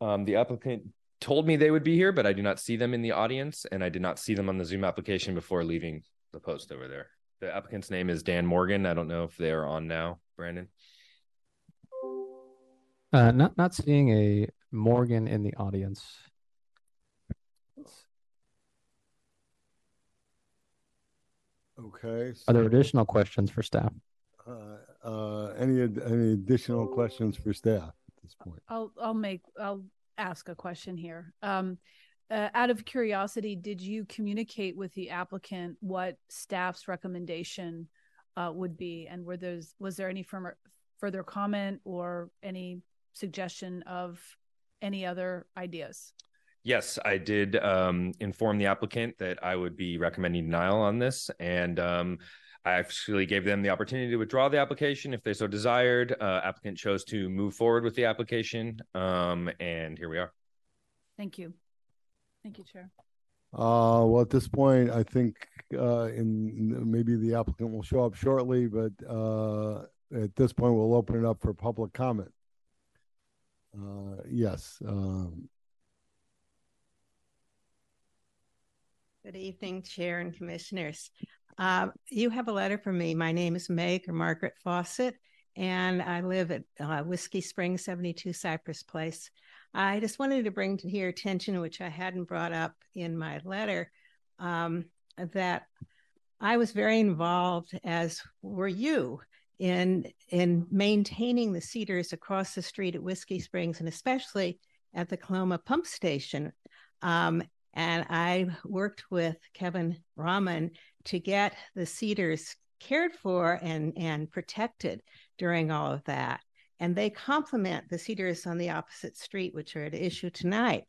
[0.00, 0.82] Um, the applicant
[1.20, 3.64] told me they would be here, but I do not see them in the audience,
[3.72, 6.02] and I did not see them on the Zoom application before leaving
[6.32, 7.08] the post over there.
[7.40, 8.84] The applicant's name is Dan Morgan.
[8.84, 10.68] I don't know if they are on now, Brandon.
[13.12, 16.04] Uh, not not seeing a Morgan in the audience.
[21.80, 22.32] Okay.
[22.48, 23.92] Are there additional questions for staff?
[24.46, 28.60] Uh, uh, any ad- any additional questions for staff at this point?
[28.68, 29.84] I'll I'll make I'll
[30.18, 31.32] ask a question here.
[31.42, 31.78] Um,
[32.30, 37.88] uh, out of curiosity, did you communicate with the applicant what staff's recommendation
[38.36, 40.56] uh, would be, and were those was there any firmer,
[40.98, 42.82] further comment or any
[43.18, 44.20] suggestion of
[44.80, 46.12] any other ideas?
[46.64, 51.30] Yes, I did um, inform the applicant that I would be recommending denial on this,
[51.40, 52.18] and um,
[52.64, 56.14] I actually gave them the opportunity to withdraw the application if they so desired.
[56.20, 60.32] Uh, applicant chose to move forward with the application, um, and here we are.
[61.16, 61.54] Thank you.
[62.42, 62.90] Thank you, Chair.
[63.54, 65.36] Uh, well, at this point, I think
[65.74, 70.94] uh, in maybe the applicant will show up shortly, but uh, at this point, we'll
[70.94, 72.30] open it up for public comment.
[73.76, 74.78] Uh, yes.
[74.86, 75.48] Um,
[79.24, 81.10] Good evening, Chair and Commissioners.
[81.58, 83.14] Uh, you have a letter from me.
[83.14, 85.16] My name is Meg or Margaret Fawcett,
[85.56, 89.30] and I live at uh, Whiskey Springs, 72 Cypress Place.
[89.74, 93.40] I just wanted to bring to your attention, which I hadn't brought up in my
[93.44, 93.90] letter,
[94.38, 94.86] um,
[95.18, 95.66] that
[96.40, 99.20] I was very involved, as were you,
[99.58, 104.58] in in maintaining the cedars across the street at Whiskey Springs, and especially
[104.94, 106.52] at the Coloma Pump Station.
[107.02, 107.42] Um,
[107.74, 110.72] and I worked with Kevin Rahman
[111.04, 115.02] to get the cedars cared for and, and protected
[115.36, 116.40] during all of that.
[116.80, 120.84] And they complement the cedars on the opposite street, which are at issue tonight.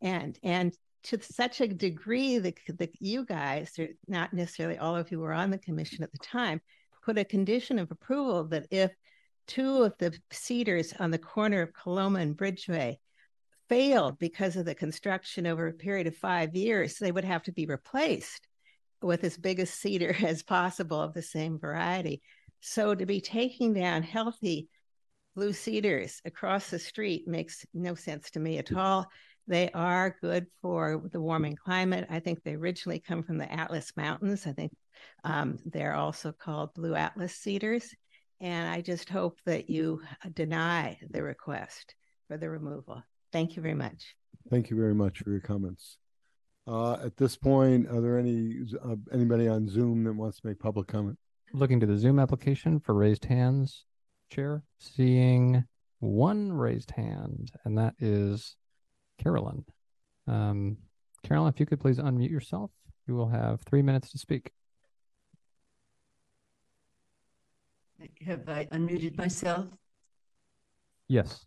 [0.00, 0.72] And and
[1.04, 5.50] to such a degree that, that you guys, not necessarily all of you were on
[5.50, 6.60] the commission at the time,
[7.02, 8.92] put a condition of approval that if
[9.46, 12.96] two of the cedars on the corner of Coloma and Bridgeway
[13.68, 17.52] failed because of the construction over a period of five years, they would have to
[17.52, 18.46] be replaced
[19.02, 22.22] with as big a cedar as possible of the same variety.
[22.60, 24.68] So to be taking down healthy
[25.34, 29.06] blue cedars across the street makes no sense to me at all.
[29.52, 32.06] They are good for the warming climate.
[32.08, 34.46] I think they originally come from the Atlas Mountains.
[34.46, 34.72] I think
[35.24, 37.94] um, they're also called blue Atlas cedars.
[38.40, 40.00] And I just hope that you
[40.32, 41.94] deny the request
[42.28, 43.02] for the removal.
[43.30, 44.14] Thank you very much.
[44.48, 45.98] Thank you very much for your comments.
[46.66, 50.60] Uh, at this point, are there any uh, anybody on Zoom that wants to make
[50.60, 51.18] public comment?
[51.52, 53.84] Looking to the Zoom application for raised hands,
[54.30, 54.64] Chair.
[54.78, 55.64] Seeing
[55.98, 58.56] one raised hand, and that is
[59.18, 59.64] Carolyn.
[60.26, 60.76] Um,
[61.22, 62.70] Carolyn, if you could please unmute yourself,
[63.06, 64.52] you will have three minutes to speak.
[68.26, 69.66] Have I unmuted myself?
[71.08, 71.44] Yes.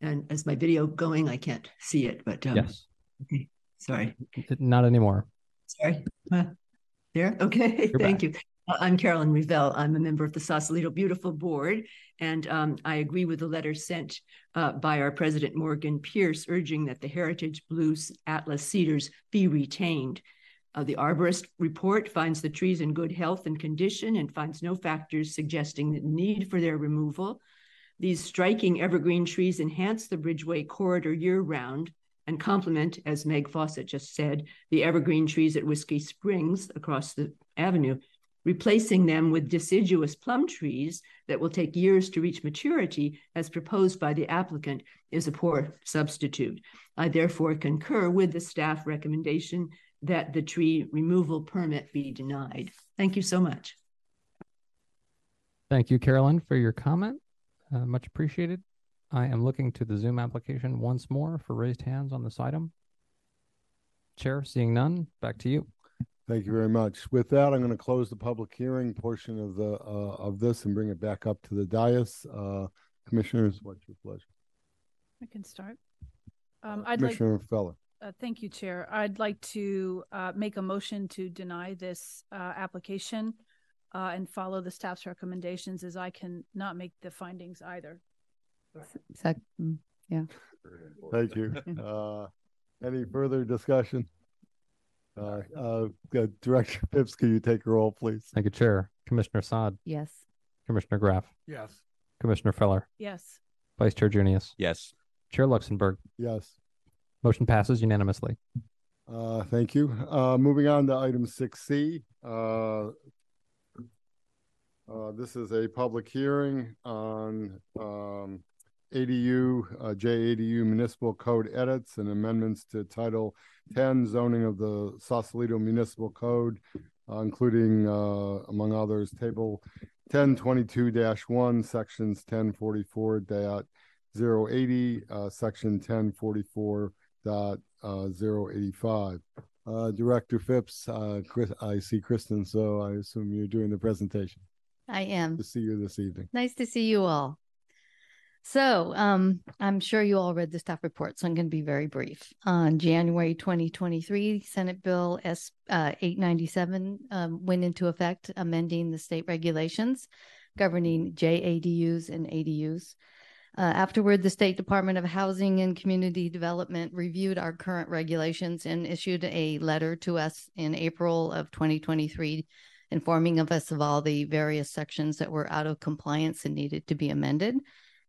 [0.00, 1.28] And is my video going?
[1.28, 2.86] I can't see it, but um, yes.
[3.22, 3.48] Okay,
[3.78, 4.16] sorry.
[4.58, 5.26] Not anymore.
[5.66, 6.04] Sorry.
[6.32, 6.44] Uh,
[7.14, 7.36] there.
[7.40, 7.88] Okay.
[7.92, 8.22] You're Thank back.
[8.22, 8.32] you.
[8.78, 9.72] I'm Carolyn Revelle.
[9.74, 11.86] I'm a member of the Sausalito Beautiful Board,
[12.20, 14.20] and um, I agree with the letter sent
[14.54, 20.20] uh, by our President Morgan Pierce urging that the Heritage Blues Atlas cedars be retained.
[20.74, 24.76] Uh, the arborist report finds the trees in good health and condition and finds no
[24.76, 27.40] factors suggesting the need for their removal.
[27.98, 31.90] These striking evergreen trees enhance the Bridgeway corridor year round
[32.26, 37.32] and complement, as Meg Fawcett just said, the evergreen trees at Whiskey Springs across the
[37.56, 37.98] avenue.
[38.44, 44.00] Replacing them with deciduous plum trees that will take years to reach maturity, as proposed
[44.00, 46.60] by the applicant, is a poor substitute.
[46.96, 49.68] I therefore concur with the staff recommendation
[50.02, 52.70] that the tree removal permit be denied.
[52.96, 53.76] Thank you so much.
[55.68, 57.20] Thank you, Carolyn, for your comment.
[57.72, 58.62] Uh, much appreciated.
[59.12, 62.72] I am looking to the Zoom application once more for raised hands on this item.
[64.16, 65.66] Chair, seeing none, back to you.
[66.30, 67.10] Thank you very much.
[67.10, 70.64] With that, I'm going to close the public hearing portion of the uh, of this
[70.64, 72.24] and bring it back up to the dais.
[72.32, 72.68] Uh,
[73.08, 74.30] commissioners, what's your pleasure?
[75.20, 75.76] I can start.
[76.62, 77.74] Um, I'd like, Commissioner Feller.
[78.00, 78.88] uh, thank you, Chair.
[78.92, 83.34] I'd like to, uh, make a motion to deny this, uh, application,
[83.92, 87.98] uh, and follow the staff's recommendations as I can not make the findings either.
[89.14, 89.78] Sec- mm,
[90.08, 90.26] yeah.
[91.10, 91.54] Thank you.
[91.84, 92.28] Uh,
[92.84, 94.06] any further discussion?
[95.18, 95.86] Uh, uh,
[96.16, 98.24] uh, Director Phipps, can you take a roll, please?
[98.34, 98.90] Thank you, Chair.
[99.06, 100.10] Commissioner Saad, Yes.
[100.66, 101.72] Commissioner Graff, Yes.
[102.20, 103.38] Commissioner Feller, Yes.
[103.78, 104.94] Vice Chair Junius, Yes.
[105.32, 105.98] Chair Luxembourg.
[106.16, 106.54] Yes.
[107.22, 108.36] Motion passes unanimously.
[109.12, 109.92] Uh, thank you.
[110.08, 112.02] Uh, moving on to item six C.
[112.24, 112.88] Uh,
[114.88, 118.42] uh, this is a public hearing on, um,
[118.94, 123.34] ADU, uh, JADU municipal code edits and amendments to Title
[123.74, 126.58] ten zoning of the Sausalito Municipal Code,
[127.10, 129.62] uh, including, uh, among others, Table
[130.10, 130.90] ten twenty-two
[131.28, 133.64] one, Sections ten forty-four dot
[134.16, 136.92] zero eighty, uh, Section ten forty-four
[137.24, 139.20] dot uh, zero eighty-five.
[139.66, 144.42] Uh, Director Phipps, uh, Chris, I see Kristen, so I assume you're doing the presentation.
[144.88, 145.36] I am.
[145.36, 146.28] To see you this evening.
[146.32, 147.38] Nice to see you all.
[148.42, 151.60] So, um, I'm sure you all read the staff report, so I'm going to be
[151.60, 152.32] very brief.
[152.46, 159.26] On January 2023, Senate Bill S uh, 897 um, went into effect, amending the state
[159.28, 160.08] regulations
[160.56, 162.94] governing JADUs and ADUs.
[163.58, 168.86] Uh, afterward, the State Department of Housing and Community Development reviewed our current regulations and
[168.86, 172.46] issued a letter to us in April of 2023,
[172.90, 176.86] informing of us of all the various sections that were out of compliance and needed
[176.86, 177.56] to be amended.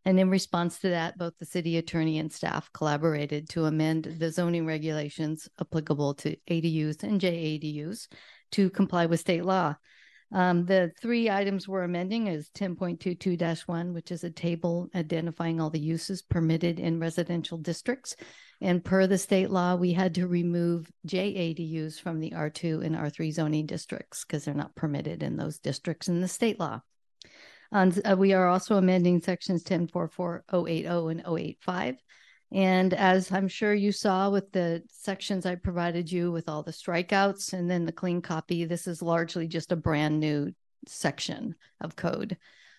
[0.05, 4.31] And in response to that, both the city attorney and staff collaborated to amend the
[4.31, 8.07] zoning regulations applicable to ADUs and JADUs
[8.51, 9.75] to comply with state law.
[10.33, 15.79] Um, the three items we're amending is 10.22-1, which is a table identifying all the
[15.79, 18.15] uses permitted in residential districts.
[18.61, 23.33] And per the state law, we had to remove JADUs from the R2 and R3
[23.33, 26.81] zoning districts because they're not permitted in those districts in the state law.
[27.71, 31.95] Uh, we are also amending sections 10.44, and 085.
[32.53, 36.71] And as I'm sure you saw with the sections I provided you with all the
[36.71, 40.53] strikeouts and then the clean copy, this is largely just a brand new
[40.85, 42.37] section of code.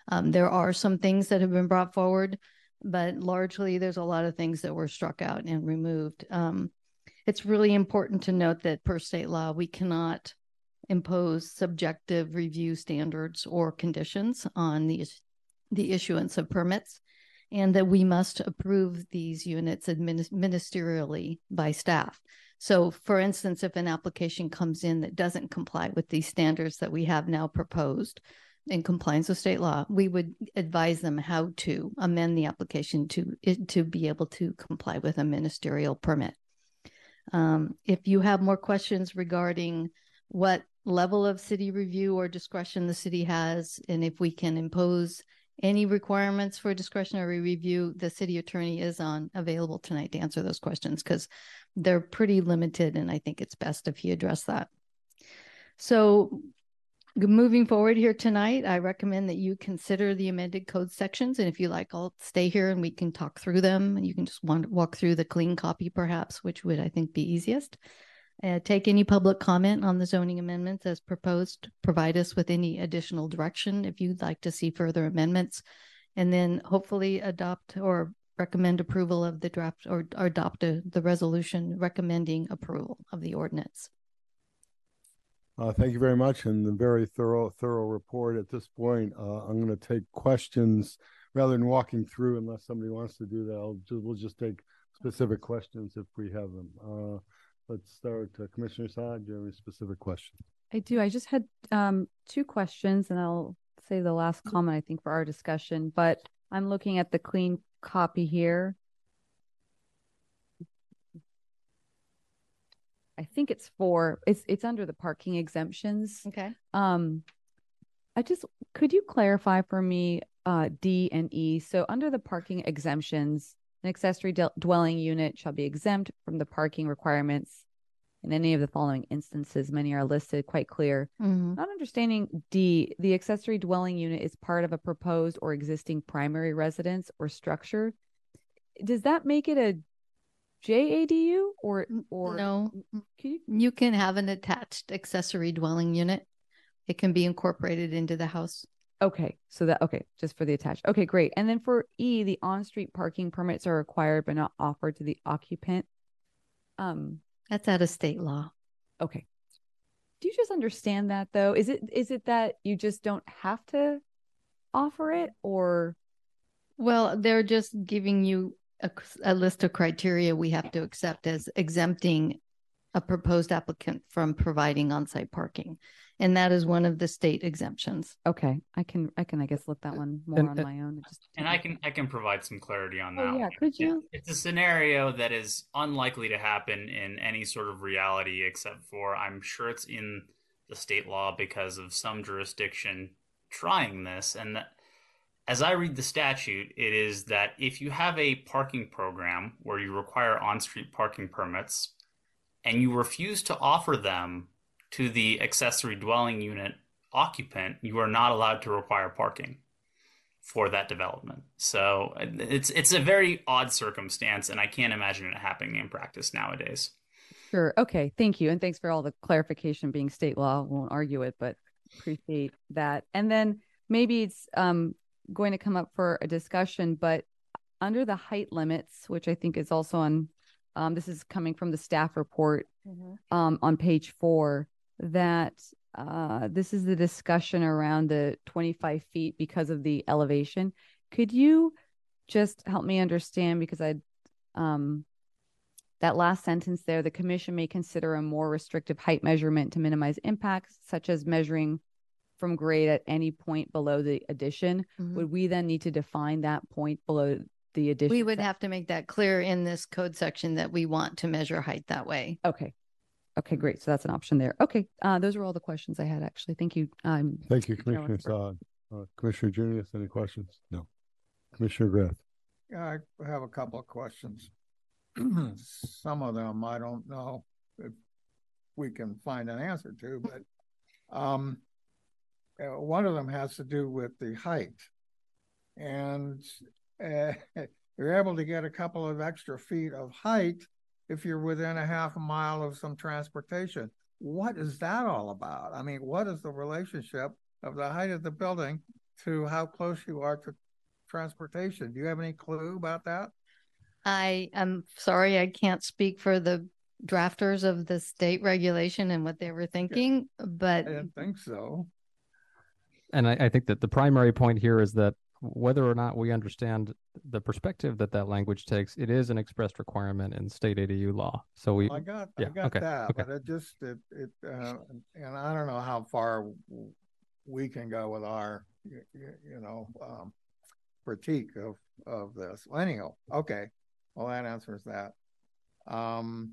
[0.08, 2.38] Um, there are some things that have been brought forward,
[2.84, 6.26] but largely there's a lot of things that were struck out and removed.
[6.30, 6.70] Um,
[7.26, 10.34] it's really important to note that per state law, we cannot
[10.88, 15.04] impose subjective review standards or conditions on the,
[15.70, 17.00] the issuance of permits
[17.52, 22.20] and that we must approve these units ministerially by staff.
[22.58, 26.92] So, for instance, if an application comes in that doesn't comply with these standards that
[26.92, 28.20] we have now proposed
[28.68, 33.36] in compliance with state law, we would advise them how to amend the application to
[33.66, 36.34] to be able to comply with a ministerial permit.
[37.32, 39.90] Um, if you have more questions regarding
[40.28, 45.22] what level of city review or discretion the city has, and if we can impose
[45.62, 50.58] any requirements for discretionary review, the city attorney is on available tonight to answer those
[50.58, 51.28] questions because
[51.76, 54.68] they're pretty limited, and I think it's best if he address that.
[55.78, 56.40] So,
[57.16, 61.60] moving forward here tonight, I recommend that you consider the amended code sections, and if
[61.60, 63.96] you like, I'll stay here and we can talk through them.
[63.96, 67.22] And You can just walk through the clean copy, perhaps, which would I think be
[67.22, 67.76] easiest.
[68.42, 71.68] Uh, take any public comment on the zoning amendments as proposed.
[71.82, 75.62] Provide us with any additional direction if you'd like to see further amendments,
[76.16, 81.00] and then hopefully adopt or recommend approval of the draft or, or adopt a, the
[81.02, 83.88] resolution recommending approval of the ordinance.
[85.56, 88.36] Uh, thank you very much, and the very thorough thorough report.
[88.36, 90.98] At this point, uh, I'm going to take questions
[91.34, 92.38] rather than walking through.
[92.38, 94.60] Unless somebody wants to do that, I'll just, we'll just take
[94.94, 96.70] specific questions if we have them.
[96.82, 97.18] Uh,
[97.72, 98.30] Let's start.
[98.38, 100.36] Uh, Commissioner Saad, do you have any specific question?
[100.74, 101.00] I do.
[101.00, 103.56] I just had um, two questions, and I'll
[103.88, 105.90] say the last comment, I think, for our discussion.
[105.96, 106.18] But
[106.50, 108.76] I'm looking at the clean copy here.
[113.16, 116.20] I think it's for it's it's under the parking exemptions.
[116.26, 116.50] Okay.
[116.74, 117.22] Um,
[118.16, 118.44] I just
[118.74, 121.58] could you clarify for me uh, D and E?
[121.60, 126.46] So under the parking exemptions, an accessory de- dwelling unit shall be exempt from the
[126.46, 127.64] parking requirements
[128.22, 129.72] in any of the following instances.
[129.72, 131.08] Many are listed quite clear.
[131.20, 131.54] Mm-hmm.
[131.54, 136.54] Not understanding D, the accessory dwelling unit is part of a proposed or existing primary
[136.54, 137.92] residence or structure.
[138.82, 139.78] Does that make it a
[140.64, 142.70] JADU or or no?
[143.18, 143.40] Can you...
[143.48, 146.26] you can have an attached accessory dwelling unit.
[146.86, 148.64] It can be incorporated into the house.
[149.02, 150.86] Okay, so that okay, just for the attached.
[150.86, 151.32] Okay, great.
[151.36, 155.18] And then for E, the on-street parking permits are required but not offered to the
[155.26, 155.86] occupant.
[156.78, 157.18] Um,
[157.50, 158.52] that's out of state law.
[159.00, 159.26] Okay.
[160.20, 161.52] Do you just understand that though?
[161.52, 163.98] Is it is it that you just don't have to
[164.72, 165.96] offer it or
[166.78, 168.90] well, they're just giving you a,
[169.24, 172.38] a list of criteria we have to accept as exempting
[172.94, 175.78] a proposed applicant from providing on-site parking
[176.22, 178.16] and that is one of the state exemptions.
[178.24, 181.02] Okay, I can I can I guess look that one more and, on my own.
[181.08, 183.34] Just and I can I can provide some clarity on oh, that.
[183.34, 184.04] Oh, yeah, could you?
[184.12, 189.16] It's a scenario that is unlikely to happen in any sort of reality, except for
[189.16, 190.22] I'm sure it's in
[190.68, 193.10] the state law because of some jurisdiction
[193.50, 194.68] trying this, and that.
[195.48, 199.80] As I read the statute, it is that if you have a parking program where
[199.80, 201.94] you require on street parking permits
[202.64, 204.46] and you refuse to offer them
[204.92, 206.74] to the accessory dwelling unit
[207.12, 209.58] occupant, you are not allowed to require parking
[210.40, 211.42] for that development.
[211.56, 216.34] So it's it's a very odd circumstance, and I can't imagine it happening in practice
[216.34, 216.90] nowadays.
[217.50, 217.74] Sure.
[217.76, 218.12] Okay.
[218.16, 219.90] Thank you, and thanks for all the clarification.
[219.90, 221.56] Being state law, won't argue it, but
[221.98, 223.04] appreciate that.
[223.14, 224.94] And then maybe it's um,
[225.32, 227.24] going to come up for a discussion, but
[227.80, 230.28] under the height limits, which I think is also on,
[230.76, 232.68] um, this is coming from the staff report
[233.30, 234.66] um, on page four,
[235.02, 235.54] that
[235.94, 240.72] uh, this is the discussion around the 25 feet because of the elevation.
[241.10, 241.74] Could you
[242.28, 243.96] just help me understand because I,
[244.54, 245.04] um,
[246.00, 250.18] that last sentence there, the commission may consider a more restrictive height measurement to minimize
[250.18, 251.80] impacts, such as measuring
[252.38, 254.84] from grade at any point below the addition.
[254.98, 255.14] Mhm.
[255.14, 257.38] Would we then need to define that point below
[257.74, 258.10] the addition?
[258.10, 261.28] We would have to make that clear in this code section that we want to
[261.28, 262.40] measure height that way.
[262.44, 262.72] Okay.
[263.38, 263.82] Okay, great.
[263.82, 264.54] So that's an option there.
[264.60, 266.54] Okay, uh, those are all the questions I had, actually.
[266.54, 266.88] Thank you.
[267.04, 268.58] Um, Thank you, Commissioner Luxembourg.
[268.90, 269.00] Saad.
[269.00, 270.60] Uh, Commissioner Junius, any questions?
[270.70, 270.86] No.
[271.56, 272.12] Commissioner Graff.
[272.70, 274.50] Yeah, I have a couple of questions.
[275.56, 277.44] Some of them I don't know
[277.78, 277.92] if
[278.76, 281.58] we can find an answer to, but um,
[282.60, 284.74] uh, one of them has to do with the height.
[285.76, 286.42] And
[287.02, 287.32] uh,
[287.98, 290.62] you're able to get a couple of extra feet of height
[291.12, 293.90] if you're within a half a mile of some transportation.
[294.18, 295.72] What is that all about?
[295.74, 297.32] I mean, what is the relationship
[297.62, 298.80] of the height of the building
[299.24, 300.54] to how close you are to
[301.08, 301.92] transportation?
[301.92, 303.30] Do you have any clue about that?
[304.06, 306.66] I am sorry, I can't speak for the
[307.04, 311.86] drafters of the state regulation and what they were thinking, but I didn't think so.
[313.12, 316.30] And I, I think that the primary point here is that whether or not we
[316.30, 316.94] understand
[317.30, 321.42] the perspective that that language takes, it is an expressed requirement in state ADU law.
[321.54, 323.24] So we, I got, yeah, I got okay, that, okay.
[323.26, 324.74] but it just, it, it, uh,
[325.16, 326.46] and I don't know how far
[327.44, 330.32] we can go with our, you, you know, um,
[331.04, 331.74] critique of,
[332.06, 332.66] of this.
[332.68, 333.66] Well, Anyhow, okay,
[334.14, 335.14] well, that answers that.
[335.88, 336.52] Um,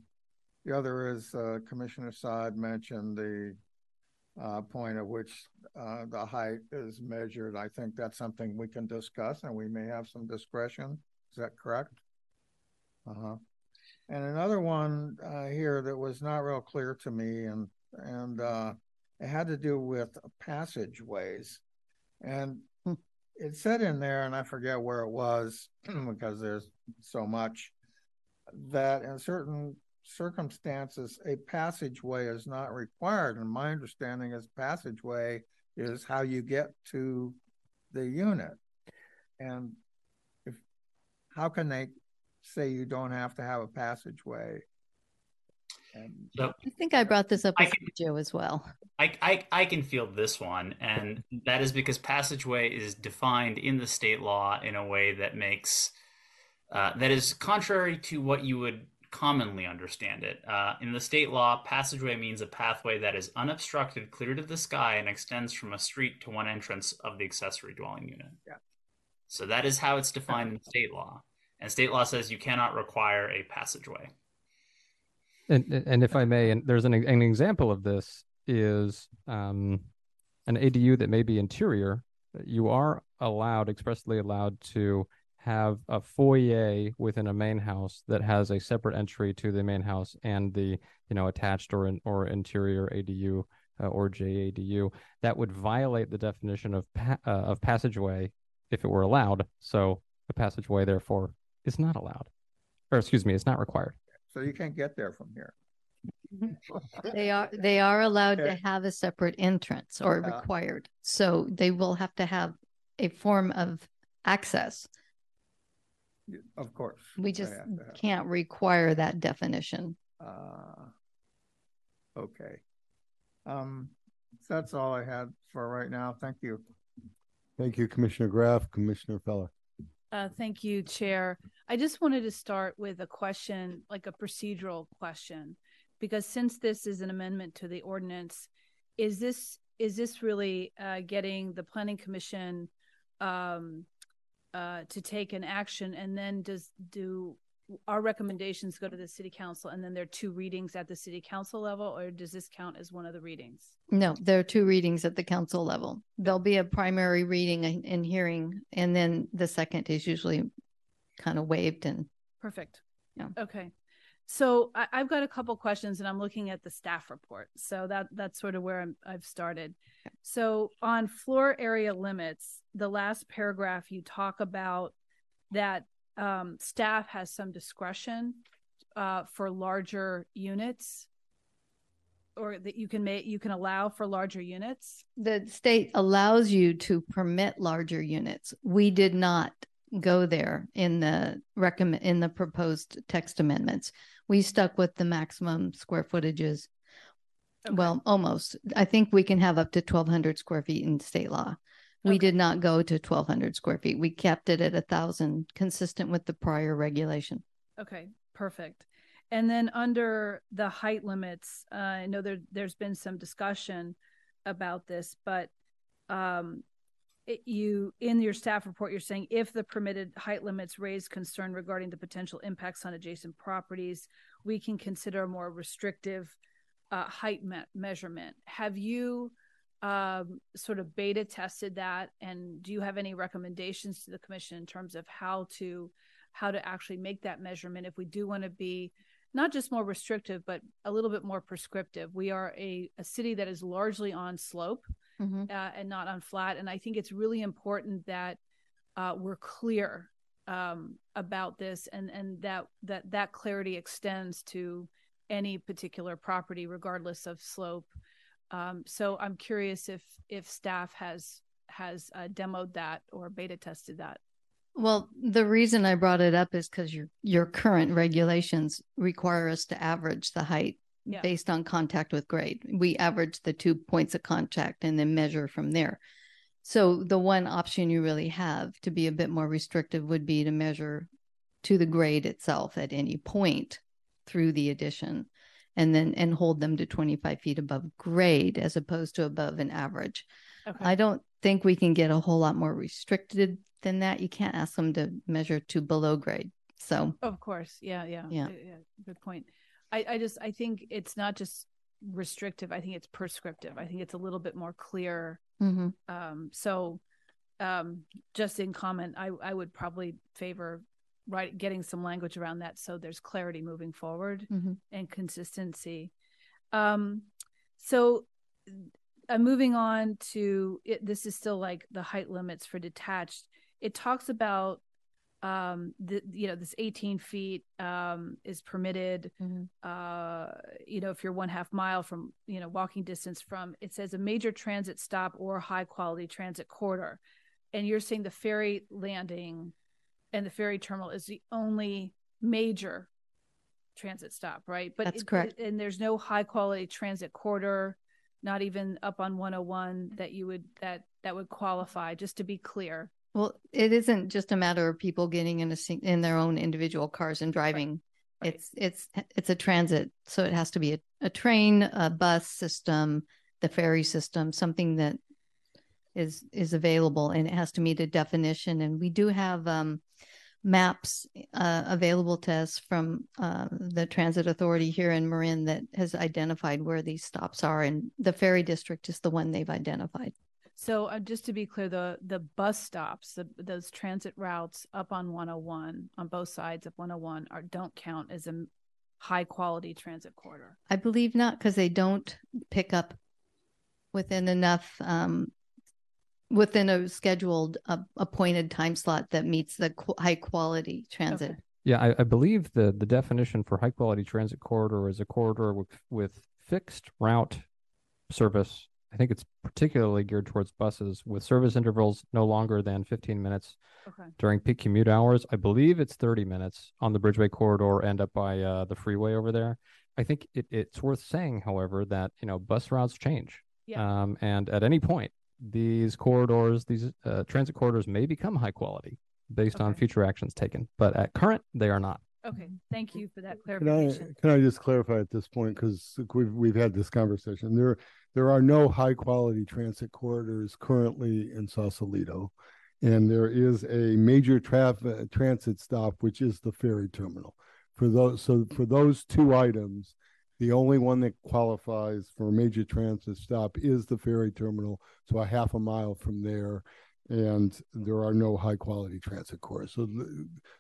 [0.66, 3.56] the other is, uh, Commissioner Saad mentioned the,
[4.42, 5.32] uh, point at which,
[5.80, 7.56] uh, the height is measured.
[7.56, 10.98] I think that's something we can discuss and we may have some discretion.
[11.32, 11.94] Is that correct?
[13.10, 13.36] Uh-huh.
[14.08, 18.74] And another one uh, here that was not real clear to me, and and uh,
[19.20, 21.60] it had to do with passageways,
[22.22, 22.58] and
[23.36, 25.70] it said in there, and I forget where it was
[26.08, 26.70] because there's
[27.02, 27.72] so much
[28.72, 29.76] that in certain
[30.10, 33.38] circumstances a passageway is not required.
[33.38, 35.44] And my understanding is passageway
[35.78, 37.34] is how you get to
[37.94, 38.54] the unit,
[39.40, 39.72] and
[40.46, 40.56] if
[41.36, 41.88] how can they
[42.42, 44.60] say you don't have to have a passageway?
[45.94, 48.64] And So I think I brought this up with Joe as well.
[49.00, 53.78] I, I, I can field this one, and that is because passageway is defined in
[53.78, 55.92] the state law in a way that makes
[56.72, 60.40] uh, that is contrary to what you would commonly understand it.
[60.48, 64.58] Uh, in the state law, passageway means a pathway that is unobstructed, clear to the
[64.58, 68.32] sky, and extends from a street to one entrance of the accessory dwelling unit.
[68.48, 68.56] Yeah.
[69.28, 71.22] So that is how it's defined in state law,
[71.60, 74.10] and state law says you cannot require a passageway.
[75.50, 79.82] And and if I may, and there's an an example of this is um,
[80.48, 82.04] an ADU that may be interior.
[82.46, 85.08] You are allowed, expressly allowed to
[85.40, 89.82] have a foyer within a main house that has a separate entry to the main
[89.82, 90.78] house and the
[91.10, 93.44] you know attached or in, or interior ADU
[93.82, 94.92] uh, or JADU.
[95.22, 98.32] That would violate the definition of pa- uh, of passageway
[98.72, 99.46] if it were allowed.
[99.60, 101.32] So a passageway, therefore,
[101.66, 102.28] is not allowed,
[102.92, 103.94] or excuse me, it's not required.
[104.34, 105.54] so you can't get there from here.
[107.14, 110.88] They are they are allowed to have a separate entrance or required.
[111.02, 112.54] So they will have to have
[113.00, 113.88] a form of
[114.26, 114.88] access.
[116.58, 117.02] Of course.
[117.18, 119.96] We just have to have- can't require that definition.
[120.20, 120.86] Uh,
[122.18, 122.60] okay.
[123.46, 123.90] Um,
[124.48, 126.16] that's all I had for right now.
[126.20, 126.62] Thank you.
[127.58, 129.52] Thank you, Commissioner Graff, Commissioner Feller.
[130.12, 131.38] Uh, thank you, Chair.
[131.68, 135.56] I just wanted to start with a question, like a procedural question,
[136.00, 138.48] because since this is an amendment to the ordinance,
[138.98, 142.68] is this is this really uh, getting the Planning Commission
[143.22, 143.86] um,
[144.54, 147.36] uh, to take an action, and then does do
[147.88, 150.96] our recommendations go to the City Council, and then there are two readings at the
[150.96, 153.62] City Council level, or does this count as one of the readings?
[153.92, 156.02] No, there are two readings at the council level.
[156.18, 160.50] There'll be a primary reading and, and hearing, and then the second is usually
[161.20, 162.06] kind of waived and
[162.42, 162.82] Perfect.
[163.18, 163.28] Yeah.
[163.38, 163.72] Okay.
[164.32, 167.50] So I, I've got a couple questions and I'm looking at the staff report.
[167.58, 169.74] So that that's sort of where I'm, I've started.
[170.22, 174.94] So on floor area limits, the last paragraph you talk about
[175.50, 178.36] that um, staff has some discretion
[178.96, 181.08] uh, for larger units
[182.38, 185.06] or that you can make you can allow for larger units.
[185.18, 188.54] the state allows you to permit larger units.
[188.62, 189.54] We did not
[190.00, 193.92] go there in the recommend in the proposed text amendments.
[194.30, 196.68] We stuck with the maximum square footages.
[197.70, 198.56] Well, almost.
[198.76, 201.58] I think we can have up to 1,200 square feet in state law.
[202.04, 204.00] We did not go to 1,200 square feet.
[204.00, 207.44] We kept it at a thousand, consistent with the prior regulation.
[207.78, 208.86] Okay, perfect.
[209.32, 213.96] And then under the height limits, uh, I know there there's been some discussion
[214.46, 215.50] about this, but
[216.08, 216.64] um,
[217.30, 221.54] it, you in your staff report you're saying if the permitted height limits raise concern
[221.54, 224.08] regarding the potential impacts on adjacent properties,
[224.44, 226.36] we can consider a more restrictive
[226.92, 228.36] uh, height me- measurement.
[228.46, 229.32] Have you
[229.84, 234.58] um, sort of beta tested that, and do you have any recommendations to the commission
[234.58, 235.92] in terms of how to
[236.32, 238.92] how to actually make that measurement if we do want to be
[239.34, 242.16] not just more restrictive, but a little bit more prescriptive.
[242.16, 244.86] We are a, a city that is largely on slope
[245.22, 245.50] Mhm.
[245.52, 246.58] uh, and not on flat.
[246.58, 248.38] And I think it's really important that
[248.96, 250.10] uh, we're clear
[250.48, 254.88] um, about this and, and that, that that clarity extends to
[255.30, 257.86] any particular property, regardless of slope.
[258.52, 264.00] Um, so I'm curious if if staff has has uh, demoed that or beta tested
[264.00, 264.20] that.
[264.76, 269.66] Well, the reason I brought it up is because your your current regulations require us
[269.66, 271.22] to average the height Yeah.
[271.22, 272.64] based on contact with grade.
[272.72, 276.00] We average the two points of contact and then measure from there.
[276.62, 280.44] So the one option you really have to be a bit more restrictive would be
[280.44, 281.08] to measure
[281.64, 283.80] to the grade itself at any point
[284.26, 285.26] through the addition
[285.76, 289.72] and then and hold them to 25 feet above grade as opposed to above an
[289.72, 290.26] average.
[290.68, 290.78] Okay.
[290.80, 294.20] I don't think we can get a whole lot more restricted than that.
[294.20, 296.52] You can't ask them to measure to below grade.
[296.78, 297.78] So Of course.
[297.82, 298.26] Yeah, yeah.
[298.30, 298.48] Yeah.
[298.50, 298.76] yeah.
[299.06, 299.46] Good point.
[299.92, 301.66] I, I just I think it's not just
[302.14, 302.72] restrictive.
[302.72, 303.78] I think it's prescriptive.
[303.78, 305.40] I think it's a little bit more clear.
[305.62, 305.94] Mhm.
[306.08, 307.00] Um, so
[307.60, 310.82] um, just in comment, I, I would probably favor
[311.28, 314.78] right getting some language around that so there's clarity moving forward Mhm.
[314.92, 316.12] and consistency.
[316.72, 317.24] Um,
[317.78, 318.26] so
[319.28, 323.46] I'm moving on to it, this is still like the height limits for detached.
[323.82, 324.82] It talks about
[325.42, 329.32] um the you know this 18 feet um is permitted
[329.84, 330.48] uh
[330.86, 334.14] you know if you're one half mile from you know walking distance from it says
[334.14, 337.20] a major transit stop or high quality transit corridor.
[337.72, 339.72] And you're saying the ferry landing
[340.34, 343.08] and the ferry terminal is the only major
[343.96, 344.92] transit stop right?
[344.98, 345.60] But That's it- correct.
[345.60, 347.96] and there's no high quality transit corridor
[348.42, 352.58] not even up on 101 that you would that that would qualify just to be
[352.58, 353.10] clear
[353.40, 357.08] Well, it isn't just a matter of people getting in a in their own individual
[357.08, 358.02] cars and driving.
[358.44, 362.50] It's it's it's a transit, so it has to be a, a train, a bus
[362.50, 363.24] system,
[363.62, 365.16] the ferry system, something that
[366.16, 368.82] is is available, and it has to meet a definition.
[368.82, 370.02] And we do have um,
[370.62, 376.14] maps uh, available to us from uh, the transit authority here in Marin that has
[376.14, 380.34] identified where these stops are, and the ferry district is the one they've identified.
[380.82, 385.12] So uh, just to be clear, the the bus stops, the, those transit routes up
[385.12, 388.64] on 101 on both sides of 101 are don't count as a
[389.18, 390.78] high quality transit corridor.
[390.90, 392.34] I believe not because they don't
[392.70, 393.14] pick up
[394.14, 395.52] within enough um,
[396.50, 401.58] within a scheduled uh, appointed time slot that meets the qu- high quality transit.
[401.84, 405.74] Yeah, I, I believe the the definition for high quality transit corridor is a corridor
[405.74, 407.60] with with fixed route
[408.32, 408.89] service.
[409.14, 413.78] I think it's particularly geared towards buses with service intervals no longer than 15 minutes
[414.08, 414.30] Okay.
[414.40, 415.46] during peak commute hours.
[415.52, 419.34] I believe it's 30 minutes on the Bridgeway corridor and up by uh, the freeway
[419.34, 419.78] over there.
[420.18, 424.22] I think it, it's worth saying, however, that you know bus routes change, Yeah.
[424.22, 425.32] um, and at any point
[425.72, 429.18] these corridors, these uh, transit corridors, may become high quality
[429.54, 430.88] based on future actions taken.
[430.98, 432.22] But at current, they are not.
[432.50, 434.36] Okay, thank you for that Can I, clarification.
[434.42, 437.98] can I just clarify at this point, because we've, we've had this conversation, there,
[438.34, 442.52] there are no high quality transit corridors currently in Sausalito.
[443.02, 447.56] And there is a major traffic, transit stop, which is the ferry terminal.
[447.96, 450.16] For those, so for those two items,
[450.60, 455.00] the only one that qualifies for a major transit stop is the ferry terminal.
[455.30, 456.84] So a half a mile from there.
[457.30, 459.94] And there are no high quality transit corridors.
[459.94, 460.10] So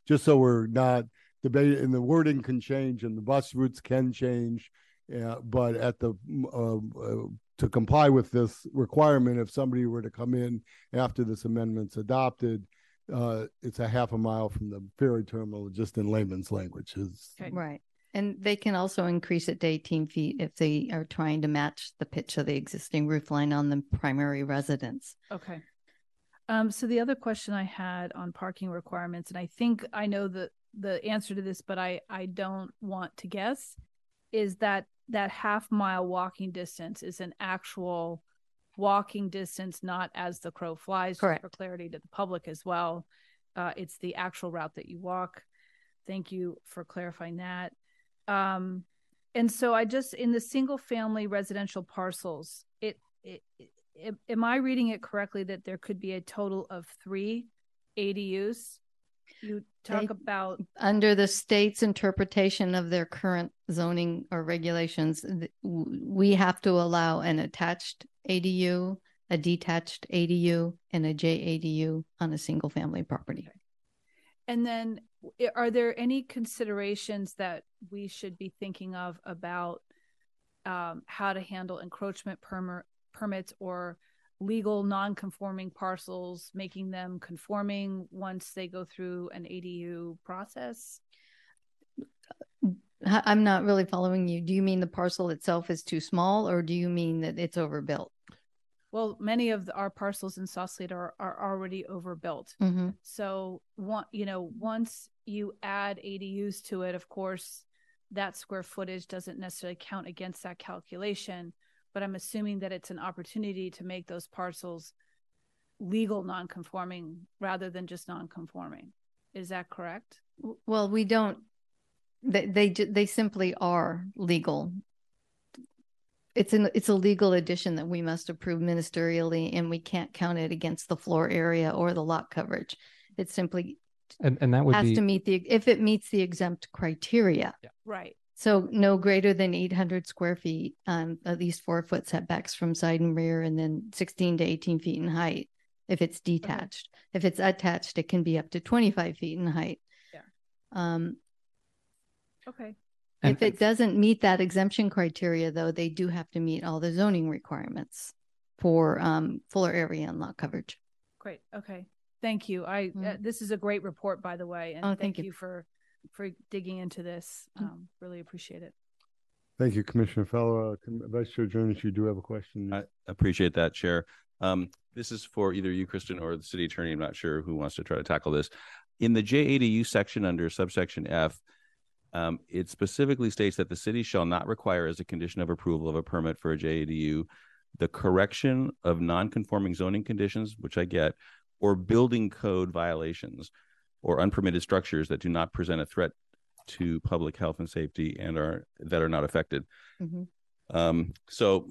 [0.07, 1.05] just so we're not
[1.43, 4.71] debate and the wording can change and the bus routes can change.
[5.13, 6.13] Uh, but at the
[6.53, 7.27] uh, uh,
[7.57, 10.61] to comply with this requirement, if somebody were to come in
[10.93, 12.65] after this amendment's adopted,
[13.13, 16.93] uh, it's a half a mile from the ferry terminal, just in layman's language.
[16.95, 17.81] Is Right.
[18.13, 21.91] And they can also increase it to 18 feet if they are trying to match
[21.99, 25.15] the pitch of the existing roof line on the primary residence.
[25.31, 25.61] Okay.
[26.47, 30.27] Um, so the other question I had on parking requirements, and I think I know
[30.27, 33.75] the the answer to this, but I I don't want to guess,
[34.31, 38.23] is that that half mile walking distance is an actual
[38.77, 41.19] walking distance, not as the crow flies.
[41.19, 41.41] Correct.
[41.41, 43.05] For clarity to the public as well,
[43.55, 45.43] uh, it's the actual route that you walk.
[46.07, 47.73] Thank you for clarifying that.
[48.27, 48.83] Um,
[49.35, 53.43] and so I just in the single family residential parcels, it, it,
[53.95, 57.47] it am I reading it correctly that there could be a total of three
[57.97, 58.79] ADUs?
[59.41, 65.25] You talk They- about Under the state's interpretation of their current zoning or regulations,
[65.61, 68.97] we have to allow an attached ADU,
[69.29, 73.47] a detached ADU, and a JADU on a single family property.
[74.47, 75.01] And then,
[75.55, 79.81] are there any considerations that we should be thinking of about
[80.65, 83.97] um, how to handle encroachment permit permits or
[84.39, 91.01] legal non-conforming parcels, making them conforming once they go through an ADU process?
[93.05, 94.41] I'm not really following you.
[94.41, 97.57] Do you mean the parcel itself is too small or do you mean that it's
[97.57, 98.11] overbuilt?
[98.91, 102.55] Well, many of the, our parcels in Sausalito are, are already overbuilt.
[102.61, 102.95] Mhm.
[103.03, 107.63] So one, you know, once you add ADUs to it, of course,
[108.11, 111.53] that square footage doesn't necessarily count against that calculation.
[111.93, 114.93] But I'm assuming that it's an opportunity to make those parcels
[115.79, 118.91] legal non-conforming rather than just non-conforming.
[119.33, 120.19] Is that correct?
[120.65, 121.39] Well, we don't,
[122.21, 124.71] they, they, ju- they simply are legal.
[126.35, 130.37] It's an, it's a legal addition that we must approve ministerially and we can't count
[130.37, 132.77] it against the floor area or the lot coverage.
[133.17, 133.77] It simply
[134.19, 137.53] And, and that would has be, to meet the, if it meets the exempt criteria.
[137.83, 138.15] Right.
[138.39, 142.73] So no greater than eight hundred square feet, um, at least four foot setbacks from
[142.73, 145.49] side and rear, and then sixteen to eighteen feet in height.
[145.89, 149.81] If it's detached, if it's attached, it can be up to twenty-five feet in height.
[150.13, 150.21] Yeah.
[150.71, 151.17] Um,
[152.47, 152.75] Okay.
[153.21, 156.93] if it doesn't meet that exemption criteria, though, they do have to meet all the
[156.93, 158.13] zoning requirements
[158.59, 160.79] for, um, floor area and lot coverage.
[161.19, 161.41] Great.
[161.53, 161.85] Okay.
[162.21, 162.65] Thank you.
[162.65, 164.75] I, uh, this is a great report, by the way.
[164.75, 165.31] And Oh, thank thank you you.
[165.33, 165.65] for,
[166.11, 167.47] for digging into this.
[167.59, 168.73] Um, really appreciate it.
[169.57, 170.73] Thank you, Commissioner Feller.
[170.73, 172.73] Uh, Vice Chair Junius, you do have a question.
[172.73, 174.05] I appreciate that, Chair.
[174.41, 176.93] Um, this is for either you, Kristen, or the city attorney.
[176.93, 178.49] I'm not sure who wants to try to tackle this.
[178.99, 181.39] In the JADU section under subsection F,
[182.13, 185.87] um, it specifically states that the city shall not require as a condition of approval
[185.87, 187.25] of a permit for a JADU
[187.77, 191.13] the correction of non-conforming zoning conditions, which I get,
[191.59, 193.51] or building code violations
[194.01, 196.11] or unpermitted structures that do not present a threat
[196.67, 199.63] to public health and safety and are that are not affected.
[200.01, 200.27] Mhm.
[200.71, 201.67] Um, so,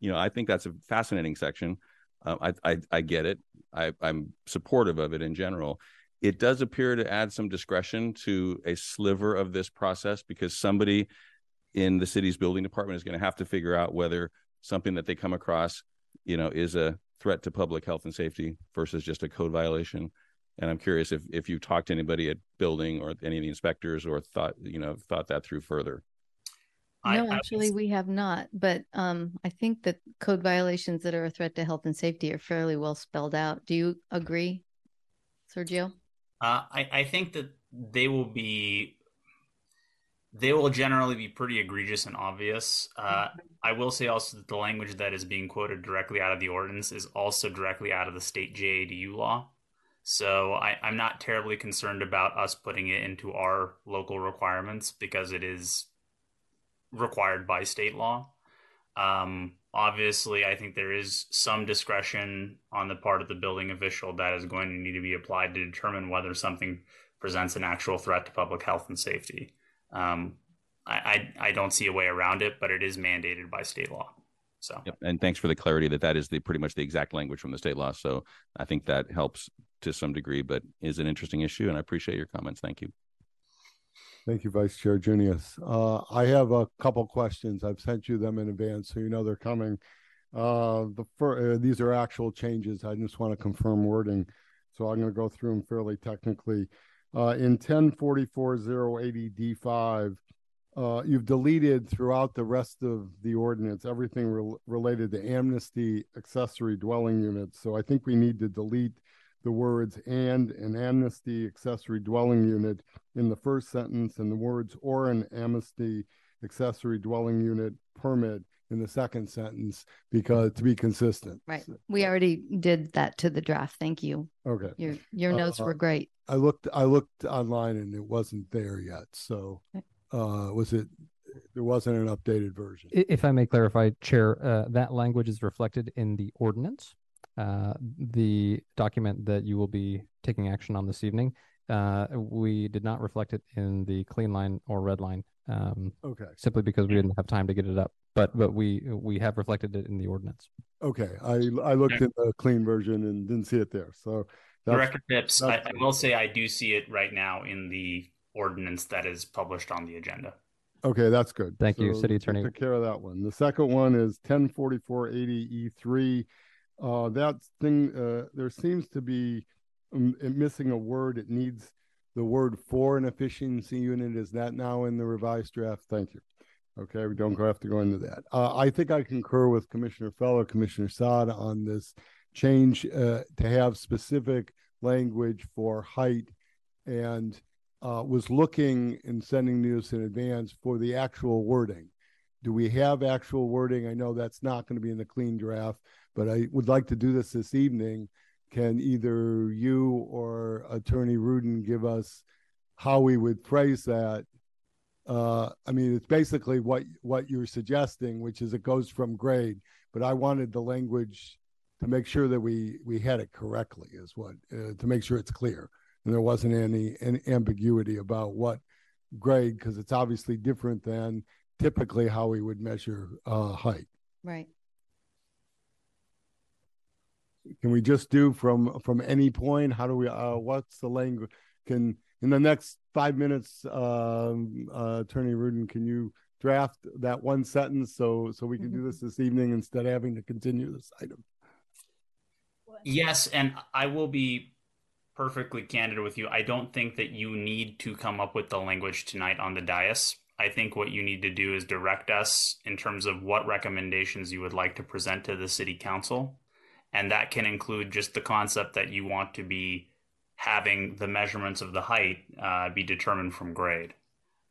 [0.00, 1.78] you know, I think that's a fascinating section.
[2.24, 3.38] Um, I, I I get it.
[3.72, 5.80] I, I'm supportive of it in general.
[6.20, 11.08] It does appear to add some discretion to a sliver of this process because somebody
[11.74, 15.06] in the city's building department is going to have to figure out whether something that
[15.06, 15.82] they come across,
[16.24, 20.10] you know, is a threat to public health and safety versus just a code violation.
[20.62, 23.48] And I'm curious if if you've talked to anybody at building or any of the
[23.48, 26.04] inspectors or thought, you know, thought that through further.
[27.04, 31.30] No, actually, we have not, but, um, I think that code violations that are a
[31.30, 33.66] threat to health and safety are fairly well spelled out.
[33.66, 34.62] Do you agree,
[35.52, 35.92] Sergio?
[36.40, 38.98] Uh, I, I think that they will be
[40.32, 42.88] they will generally be pretty egregious and obvious.
[42.96, 43.28] Uh,
[43.64, 46.48] I will say also that the language that is being quoted directly out of the
[46.48, 49.50] ordinance is also directly out of the state JADU law.
[50.02, 55.32] So I, I'm not terribly concerned about us putting it into our local requirements because
[55.32, 55.86] it is
[56.90, 58.28] required by state law.
[58.96, 64.14] Um, obviously, I think there is some discretion on the part of the building official
[64.16, 66.80] that is going to need to be applied to determine whether something
[67.20, 69.54] presents an actual threat to public health and safety.
[69.92, 70.34] Um,
[70.84, 70.94] I,
[71.38, 74.10] I, I don't see a way around it, but it is mandated by state law.
[74.58, 74.96] So Yep.
[75.02, 77.50] And thanks for the clarity that that is the pretty much the exact language from
[77.50, 77.92] the state law.
[77.92, 78.24] So
[78.56, 79.48] I think that helps
[79.82, 81.68] to some degree, but is an interesting issue.
[81.68, 82.60] And I appreciate your comments.
[82.60, 82.92] Thank you.
[84.26, 85.58] Thank you, Vice Chair Junius.
[85.64, 87.64] Uh, I have a couple questions.
[87.64, 89.78] I've sent you them in advance, so you know they're coming.
[90.34, 92.84] Uh, the fir- uh, these are actual changes.
[92.84, 94.28] I just want to confirm wording,
[94.70, 96.68] so I'm going to go through them fairly technically.
[97.14, 100.16] Uh, in 1044-080-D5,
[100.74, 106.76] uh, you've deleted throughout the rest of the ordinance everything rel related to amnesty accessory
[106.76, 107.60] dwelling units.
[107.60, 108.94] So I think we need to delete
[109.42, 112.80] the words and an amnesty accessory dwelling unit
[113.14, 116.04] in the first sentence and the words or an amnesty
[116.44, 121.40] accessory dwelling unit permit in the second sentence because to be consistent.
[121.46, 121.64] Right.
[121.88, 123.76] We already did that to the draft.
[123.78, 124.28] Thank you.
[124.46, 124.72] Okay.
[124.78, 126.10] Your your notes Uh, were great.
[126.28, 129.04] I looked I looked online and it wasn't there yet.
[129.12, 129.60] So
[130.12, 130.88] uh was it
[131.54, 132.90] there wasn't an updated version.
[132.92, 136.94] If I may clarify, Chair, uh, that language is reflected in the ordinance.
[137.38, 141.32] Uh, the document that you will be taking action on this evening,
[141.70, 145.24] uh, we did not reflect it in the clean line or red line.
[145.48, 146.26] Um, Okay.
[146.36, 149.38] Simply because we didn't have time to get it up, but but we we have
[149.38, 150.50] reflected it in the ordinance.
[150.82, 151.10] Okay.
[151.22, 152.04] I I looked Okay.
[152.04, 153.92] in the clean version and didn't see it there.
[154.04, 154.26] So
[154.66, 158.10] that's, Director Phipps, I, I will say I do see it right now in the
[158.34, 160.34] ordinance that is published on the agenda.
[160.84, 161.58] Okay, that's good.
[161.58, 162.42] Thank you, City Attorney.
[162.42, 163.22] Took care of that one.
[163.22, 166.26] The second one is ten forty-four eighty E three.
[166.82, 169.46] Uh, that thing, uh, there seems to be
[169.94, 171.16] um, missing a word.
[171.16, 171.70] It needs
[172.16, 174.16] the word for an efficiency unit.
[174.16, 175.84] Is that now in the revised draft?
[175.88, 176.20] Thank you.
[176.80, 178.24] Okay, we don't have to go into that.
[178.32, 181.94] Uh, I think I concur with Commissioner Feller, Commissioner Saad on this
[182.32, 186.28] change uh, to have specific language for height
[186.86, 187.38] and
[187.82, 191.88] uh, was looking and sending news in advance for the actual wording.
[192.42, 193.86] Do we have actual wording?
[193.86, 195.78] I know that's not going to be in the clean draft,
[196.14, 198.08] but I would like to do this this evening.
[198.50, 202.22] Can either you or Attorney Rudin give us
[202.76, 204.26] how we would phrase that?
[205.06, 209.60] Uh, I mean, it's basically what what you're suggesting, which is it goes from grade,
[209.92, 211.38] but I wanted the language
[211.80, 215.18] to make sure that we we had it correctly, is what uh, to make sure
[215.18, 215.70] it's clear
[216.04, 218.58] and there wasn't any, any ambiguity about what
[219.18, 221.22] grade because it's obviously different than
[221.58, 223.86] typically how we would measure uh, height.
[224.24, 224.48] Right.
[227.60, 229.72] Can we just do from from any point?
[229.72, 230.08] How do we?
[230.08, 231.30] Uh, what's the language?
[231.66, 237.44] Can in the next five minutes, um, uh, Attorney Rudin, can you draft that one
[237.44, 240.90] sentence so so we can do this this evening instead of having to continue this
[241.00, 241.24] item?
[242.84, 244.52] Yes, and I will be
[245.14, 246.28] perfectly candid with you.
[246.28, 249.60] I don't think that you need to come up with the language tonight on the
[249.60, 250.16] dais.
[250.38, 254.32] I think what you need to do is direct us in terms of what recommendations
[254.32, 256.40] you would like to present to the city council.
[256.92, 259.88] And that can include just the concept that you want to be
[260.34, 263.94] having the measurements of the height uh, be determined from grade.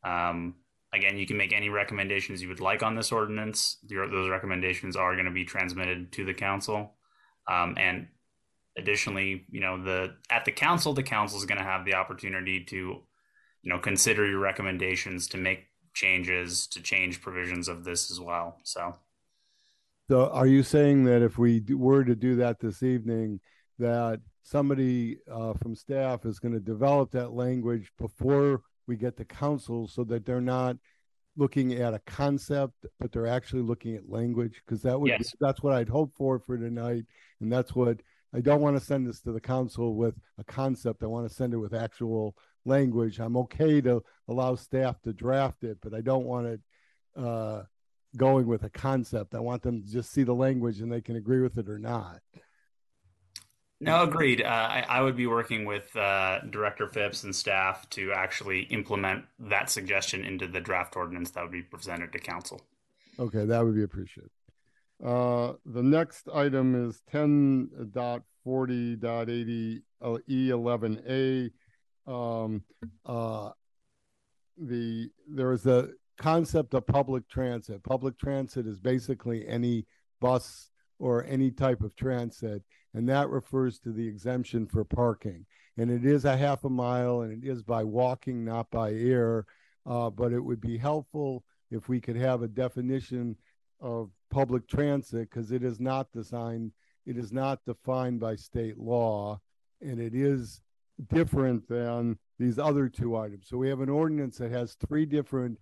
[0.04, 0.56] Um,
[0.94, 3.78] again, you can make any recommendations you would like on this ordinance.
[3.88, 6.94] Your, those recommendations are going to be transmitted to the council.
[7.48, 8.08] Um, and
[8.78, 12.64] additionally, you know, the at the council, the council is going to have the opportunity
[12.66, 18.20] to, you know, consider your recommendations to make changes to change provisions of this as
[18.20, 18.58] well.
[18.64, 18.96] So
[20.12, 23.40] So, are you saying that if we were to do that this evening,
[23.80, 29.24] that somebody uh, from staff is going to develop that language before we get to
[29.24, 30.76] council, so that they're not
[31.38, 34.62] looking at a concept, but they're actually looking at language?
[34.66, 35.34] Because that would be, Yes.
[35.40, 37.06] that's what I'd hope for for tonight,
[37.40, 38.02] and that's what
[38.34, 41.04] I don't want to send this to the council with a concept.
[41.04, 42.36] I want to send it with actual
[42.66, 43.20] language.
[43.20, 46.60] I'm okay to allow staff to draft it, but I don't want it
[47.16, 47.62] uh,
[48.18, 49.36] going with a concept.
[49.36, 51.80] I want them to just see the language and they can agree with it or
[51.80, 52.20] not.
[53.84, 54.44] No, agreed.
[54.44, 59.26] Uh, I, I would be working with uh, Director Phipps and staff to actually implement
[59.40, 62.62] that suggestion into the draft ordinance that would be presented to council.
[63.18, 64.30] Okay, that would be appreciated.
[65.04, 71.50] Uh, the next item is ten dot forty dot eighty uh, eleven A.
[72.12, 72.64] Um,
[73.04, 73.50] uh,
[74.58, 77.84] the there is a concept of public transit.
[77.84, 79.86] Public transit is basically any
[80.20, 85.46] bus or any type of transit, and that refers to the exemption for parking.
[85.78, 89.46] And it is a half a mile, and it is by walking, not by air.
[89.86, 93.36] Uh, but it would be helpful if we could have a definition
[93.80, 96.72] of public transit because it is not designed,
[97.06, 99.40] it is not defined by state law,
[99.82, 100.62] and it is
[101.12, 103.48] different than these other two items.
[103.48, 105.58] So we have an ordinance that has three different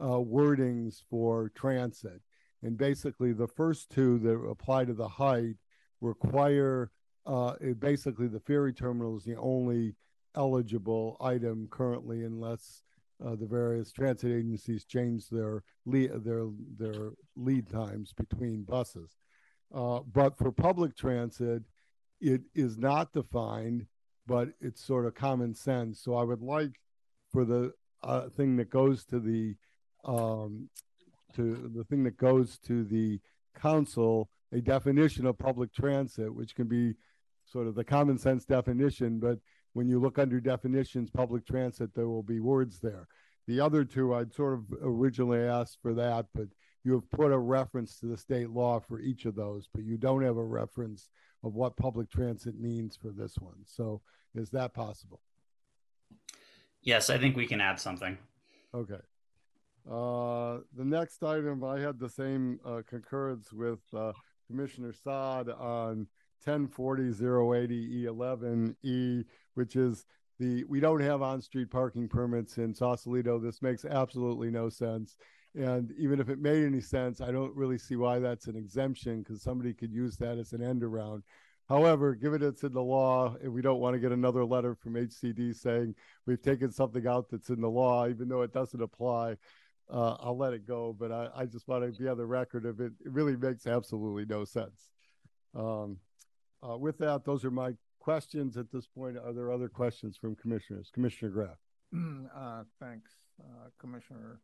[0.00, 2.20] uh, wordings for transit.
[2.62, 5.56] And basically, the first two that apply to the height
[6.00, 6.90] require
[7.26, 9.94] uh, it basically the ferry terminal is the only
[10.34, 12.82] eligible item currently, unless
[13.24, 16.46] uh, the various transit agencies change their lead their
[16.76, 19.16] their lead times between buses.
[19.74, 21.62] Uh, but for public transit,
[22.20, 23.86] it is not defined,
[24.26, 26.00] but it's sort of common sense.
[26.00, 26.80] So I would like
[27.32, 27.72] for the
[28.02, 29.56] uh, thing that goes to the
[30.04, 30.68] um,
[31.34, 33.20] to the thing that goes to the
[33.60, 36.94] council a definition of public transit, which can be
[37.44, 39.38] sort of the common sense definition, but
[39.72, 43.08] when you look under definitions, public transit, there will be words there.
[43.46, 46.46] The other two, I'd sort of originally asked for that, but
[46.84, 49.96] you have put a reference to the state law for each of those, but you
[49.96, 51.08] don't have a reference
[51.42, 53.64] of what public transit means for this one.
[53.66, 54.00] So
[54.34, 55.20] is that possible?
[56.82, 58.16] Yes, I think we can add something.
[58.72, 59.00] Okay.
[59.90, 64.12] Uh, the next item, I had the same uh, concurrence with uh,
[64.46, 66.06] Commissioner Saad on
[66.46, 69.24] 1040-080-E11E,
[69.54, 70.06] which is
[70.38, 73.38] the, we don't have on-street parking permits in Sausalito.
[73.38, 75.16] This makes absolutely no sense.
[75.54, 79.20] And even if it made any sense, I don't really see why that's an exemption
[79.20, 81.22] because somebody could use that as an end around.
[81.68, 84.94] However, given it's in the law, and we don't want to get another letter from
[84.94, 85.94] HCD saying
[86.26, 89.36] we've taken something out that's in the law, even though it doesn't apply,
[89.90, 90.94] uh, I'll let it go.
[90.98, 92.92] But I, I just want to be on the record of it.
[93.04, 94.90] It really makes absolutely no sense.
[95.54, 95.98] Um,
[96.66, 99.16] uh, with that, those are my questions at this point.
[99.16, 100.90] Are there other questions from commissioners?
[100.92, 101.58] Commissioner Graff.
[102.34, 104.40] Uh, thanks, uh, Commissioner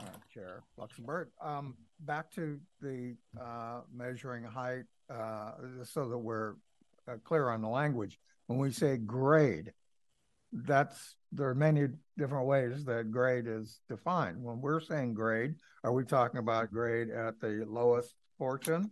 [0.00, 1.28] uh, Chair Luxembourg.
[1.40, 5.52] Um, back to the uh, measuring height, uh,
[5.84, 6.54] so that we're
[7.08, 8.18] uh, clear on the language.
[8.46, 9.72] When we say grade,
[10.52, 11.88] that's there are many
[12.18, 14.42] different ways that grade is defined.
[14.42, 18.90] When we're saying grade, are we talking about grade at the lowest portion?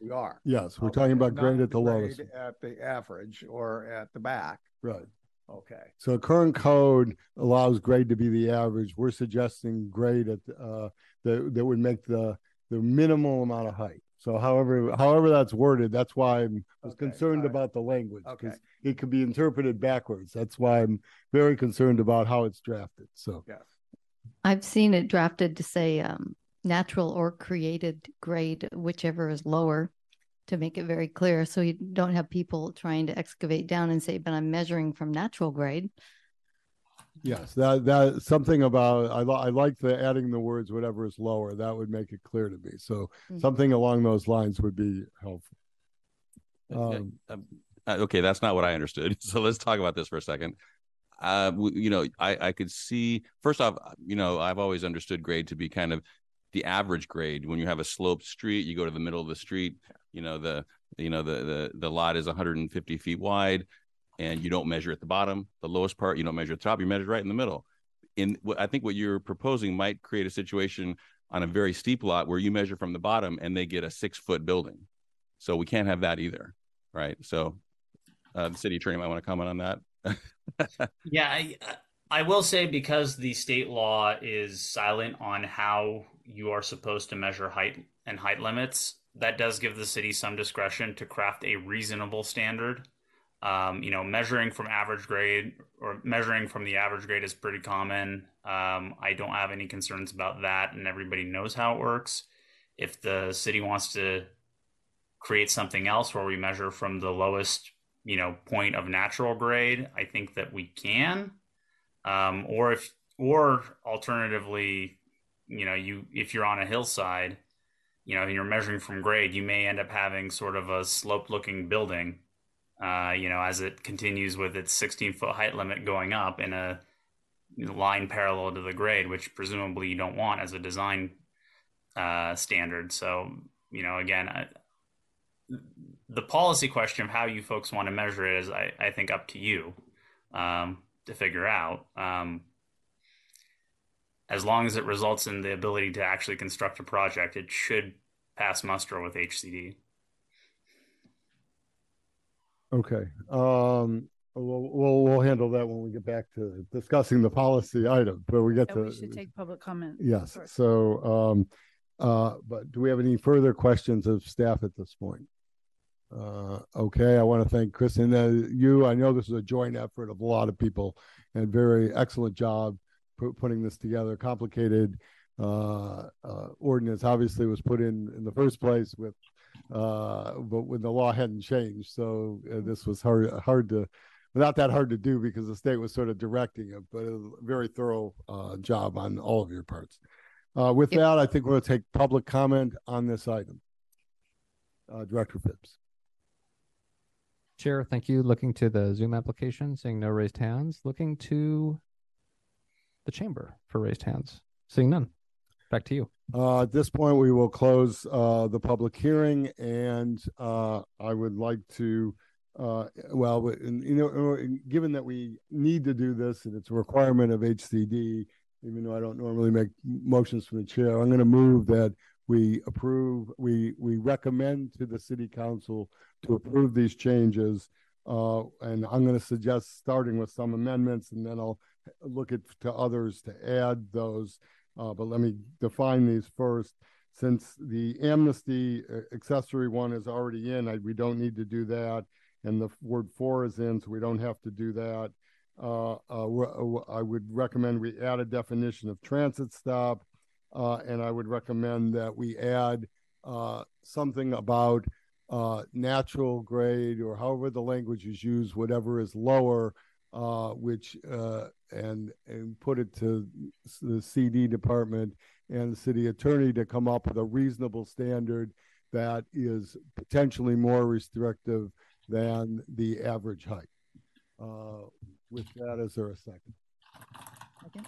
[0.00, 0.40] We are.
[0.44, 2.20] Yes, we're Okay, talking about not grade at the grade lowest.
[2.34, 4.58] At the average or at the back.
[4.82, 5.06] Right.
[5.48, 5.92] Okay.
[5.98, 8.94] So current code allows grade to be the average.
[8.96, 10.88] We're suggesting grade at uh,
[11.24, 12.36] that that would make the
[12.70, 14.01] the minimal amount of height.
[14.22, 18.96] So however however that's worded, that's why I'm was concerned about the language because it
[18.96, 20.32] could be interpreted backwards.
[20.32, 21.00] That's why I'm
[21.32, 23.08] very concerned about how it's drafted.
[23.14, 23.58] So yes.
[24.44, 29.90] I've seen it drafted to say um, natural or created grade, whichever is lower,
[30.46, 31.44] to make it very clear.
[31.44, 35.10] So you don't have people trying to excavate down and say, but I'm measuring from
[35.10, 35.90] natural grade.
[37.22, 41.18] Yes, that that something about I li- I like the adding the words whatever is
[41.18, 41.54] lower.
[41.54, 42.72] That would make it clear to me.
[42.78, 43.40] So Mhm.
[43.40, 45.56] something along those lines would be helpful.
[46.74, 47.44] Um, Um,
[47.86, 49.16] uh, okay, that's not what I understood.
[49.20, 50.56] So let's talk about this for a second.
[51.20, 55.48] Uh, you know, I, I could see first off, you know, I've always understood grade
[55.48, 56.02] to be kind of
[56.52, 57.46] the average grade.
[57.46, 59.76] When you have a sloped street, you go to the middle of the street.
[60.12, 60.64] You know, the
[60.98, 63.66] you know the the the lot is 150 feet wide,
[64.22, 66.16] and you don't measure at the bottom, the lowest part.
[66.16, 66.80] You don't measure at the top.
[66.80, 67.66] You measure right in the middle.
[68.16, 70.96] In what I think what you're proposing might create a situation
[71.30, 73.90] on a very steep lot where you measure from the bottom and they get a
[73.90, 74.86] six foot building.
[75.38, 76.54] So we can't have that either,
[76.92, 77.16] right?
[77.22, 77.56] So
[78.34, 79.80] uh, the city attorney might want to comment on that.
[81.04, 81.56] Yeah, I,
[82.10, 87.16] I will say because the state law is silent on how you are supposed to
[87.16, 91.56] measure height and height limits, that does give the city some discretion to craft a
[91.56, 92.88] reasonable standard.
[93.42, 97.58] Um, you know, measuring from average grade or measuring from the average grade is pretty
[97.58, 98.24] common.
[98.44, 102.22] Um, I don't have any concerns about that, and everybody knows how it works.
[102.78, 104.24] If the city wants to
[105.18, 107.72] create something else where we measure from the lowest,
[108.04, 111.32] you know, point of natural grade, I think that we can.
[112.04, 114.98] Um, or if, or alternatively,
[115.48, 117.38] you know, you if you're on a hillside,
[118.04, 120.84] you know, and you're measuring from grade, you may end up having sort of a
[120.84, 122.18] slope-looking building.
[122.82, 126.52] Uh, you know, as it continues with its 16 foot height limit going up in
[126.52, 126.80] a
[127.56, 131.10] line parallel to the grade, which presumably you don't want as a design
[131.94, 132.90] uh, standard.
[132.90, 133.30] So,
[133.70, 134.46] you know, again, I,
[136.08, 139.10] the policy question of how you folks want to measure it is, I, I think,
[139.10, 139.74] up to you
[140.34, 141.86] um, to figure out.
[141.96, 142.42] Um,
[144.28, 147.92] as long as it results in the ability to actually construct a project, it should
[148.36, 149.76] pass muster with HCD.
[152.72, 153.04] Okay.
[153.30, 158.24] Um, we'll, we'll, we'll handle that when we get back to discussing the policy item,
[158.26, 158.82] but we get Yeah, to.
[158.84, 159.96] we should take public comment.
[160.00, 160.54] Yes, first.
[160.54, 161.46] so, um,
[161.98, 165.22] uh, but do we have any further questions of staff at this point?
[166.14, 169.76] Uh, okay, I want to thank Kristen, uh, you, I know this is a joint
[169.76, 170.96] effort of a lot of people
[171.34, 172.76] and very excellent job
[173.18, 174.98] pu- putting this together, complicated,
[175.38, 179.14] uh, uh, ordinance obviously was put in in the first place with,
[179.70, 183.86] uh, but when the law hadn't changed, so uh, this was hard, hard to,
[184.34, 187.30] not that hard to do because the state was sort of directing it, but a
[187.42, 189.98] very thorough, uh, job on all of your parts.
[190.54, 193.60] Uh, with that, I think we're going to take public comment on this item.
[194.92, 195.78] Uh, Director Phipps.
[197.58, 198.22] Chair, thank you.
[198.22, 200.80] Looking to the Zoom application, seeing no raised hands.
[200.84, 201.80] Looking to
[203.06, 204.42] the chamber for raised hands.
[204.68, 205.08] Seeing none.
[205.72, 206.10] Back to you.
[206.34, 211.34] Uh, at this point, we will close uh, the public hearing, and uh, I would
[211.34, 212.14] like to,
[212.58, 216.74] uh, well, you know, uh, given that we need to do this and it's a
[216.74, 218.26] requirement of HCD,
[218.62, 221.94] even though I don't normally make motions from the chair, I'm going to move that
[222.28, 225.88] we approve, we, we recommend to the city council
[226.26, 227.70] to approve these changes.
[228.06, 231.58] Uh, and I'm going to suggest starting with some amendments and then I'll
[232.02, 234.38] look at to others to add those.
[234.78, 236.74] Uh, but let me define these first.
[237.14, 241.64] Since the amnesty uh, accessory one is already in, I, we don't need to do
[241.66, 242.04] that.
[242.44, 245.12] And the word for is in, so we don't have to do that.
[245.62, 250.04] Uh, uh, I would recommend we add a definition of transit stop.
[250.54, 252.86] Uh, and I would recommend that we add
[253.24, 254.84] uh, something about
[255.30, 259.74] uh, natural grade or however the language is used, whatever is lower,
[260.12, 263.26] uh, which uh, and and put it to
[263.80, 265.14] the CD department
[265.50, 268.52] and the city attorney to come up with a reasonable standard
[268.92, 271.70] that is potentially more restrictive
[272.08, 273.68] than the average height.
[274.40, 274.86] Uh,
[275.30, 276.54] with that, is there a second?
[277.66, 277.80] Okay.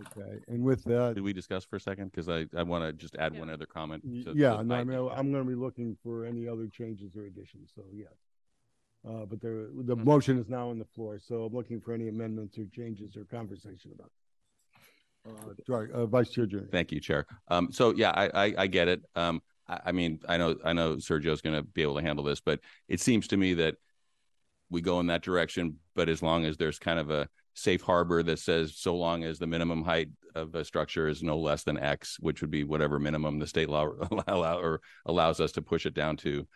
[0.00, 2.10] Okay, and with that, Did we discuss for a second?
[2.10, 4.02] Because I, I want to just add one other comment.
[4.24, 7.16] to- yeah, to no, I mean, I'm going to be looking for any other changes
[7.16, 8.08] or additions, so yes.
[9.06, 10.04] Uh, but there, the Mm-hmm.
[10.04, 13.24] motion is now on the floor, so I'm looking for any amendments or changes or
[13.24, 14.06] conversation about.
[14.06, 14.12] it.
[15.26, 16.70] Uh, Dri- uh, Vice Chair Junius.
[16.70, 17.26] Thank you, Chair.
[17.48, 19.02] Um, so yeah, I, I, I get it.
[19.14, 22.24] Um, I, I mean, I know, I know Sergio's going to be able to handle
[22.24, 23.76] this, but it seems to me that
[24.70, 28.22] we go in that direction, but as long as there's kind of a safe harbor
[28.22, 31.78] that says so long as the minimum height of a structure is no less than
[31.78, 33.86] X, which would be whatever minimum the state law
[34.28, 36.46] allow or allows us to push it down to,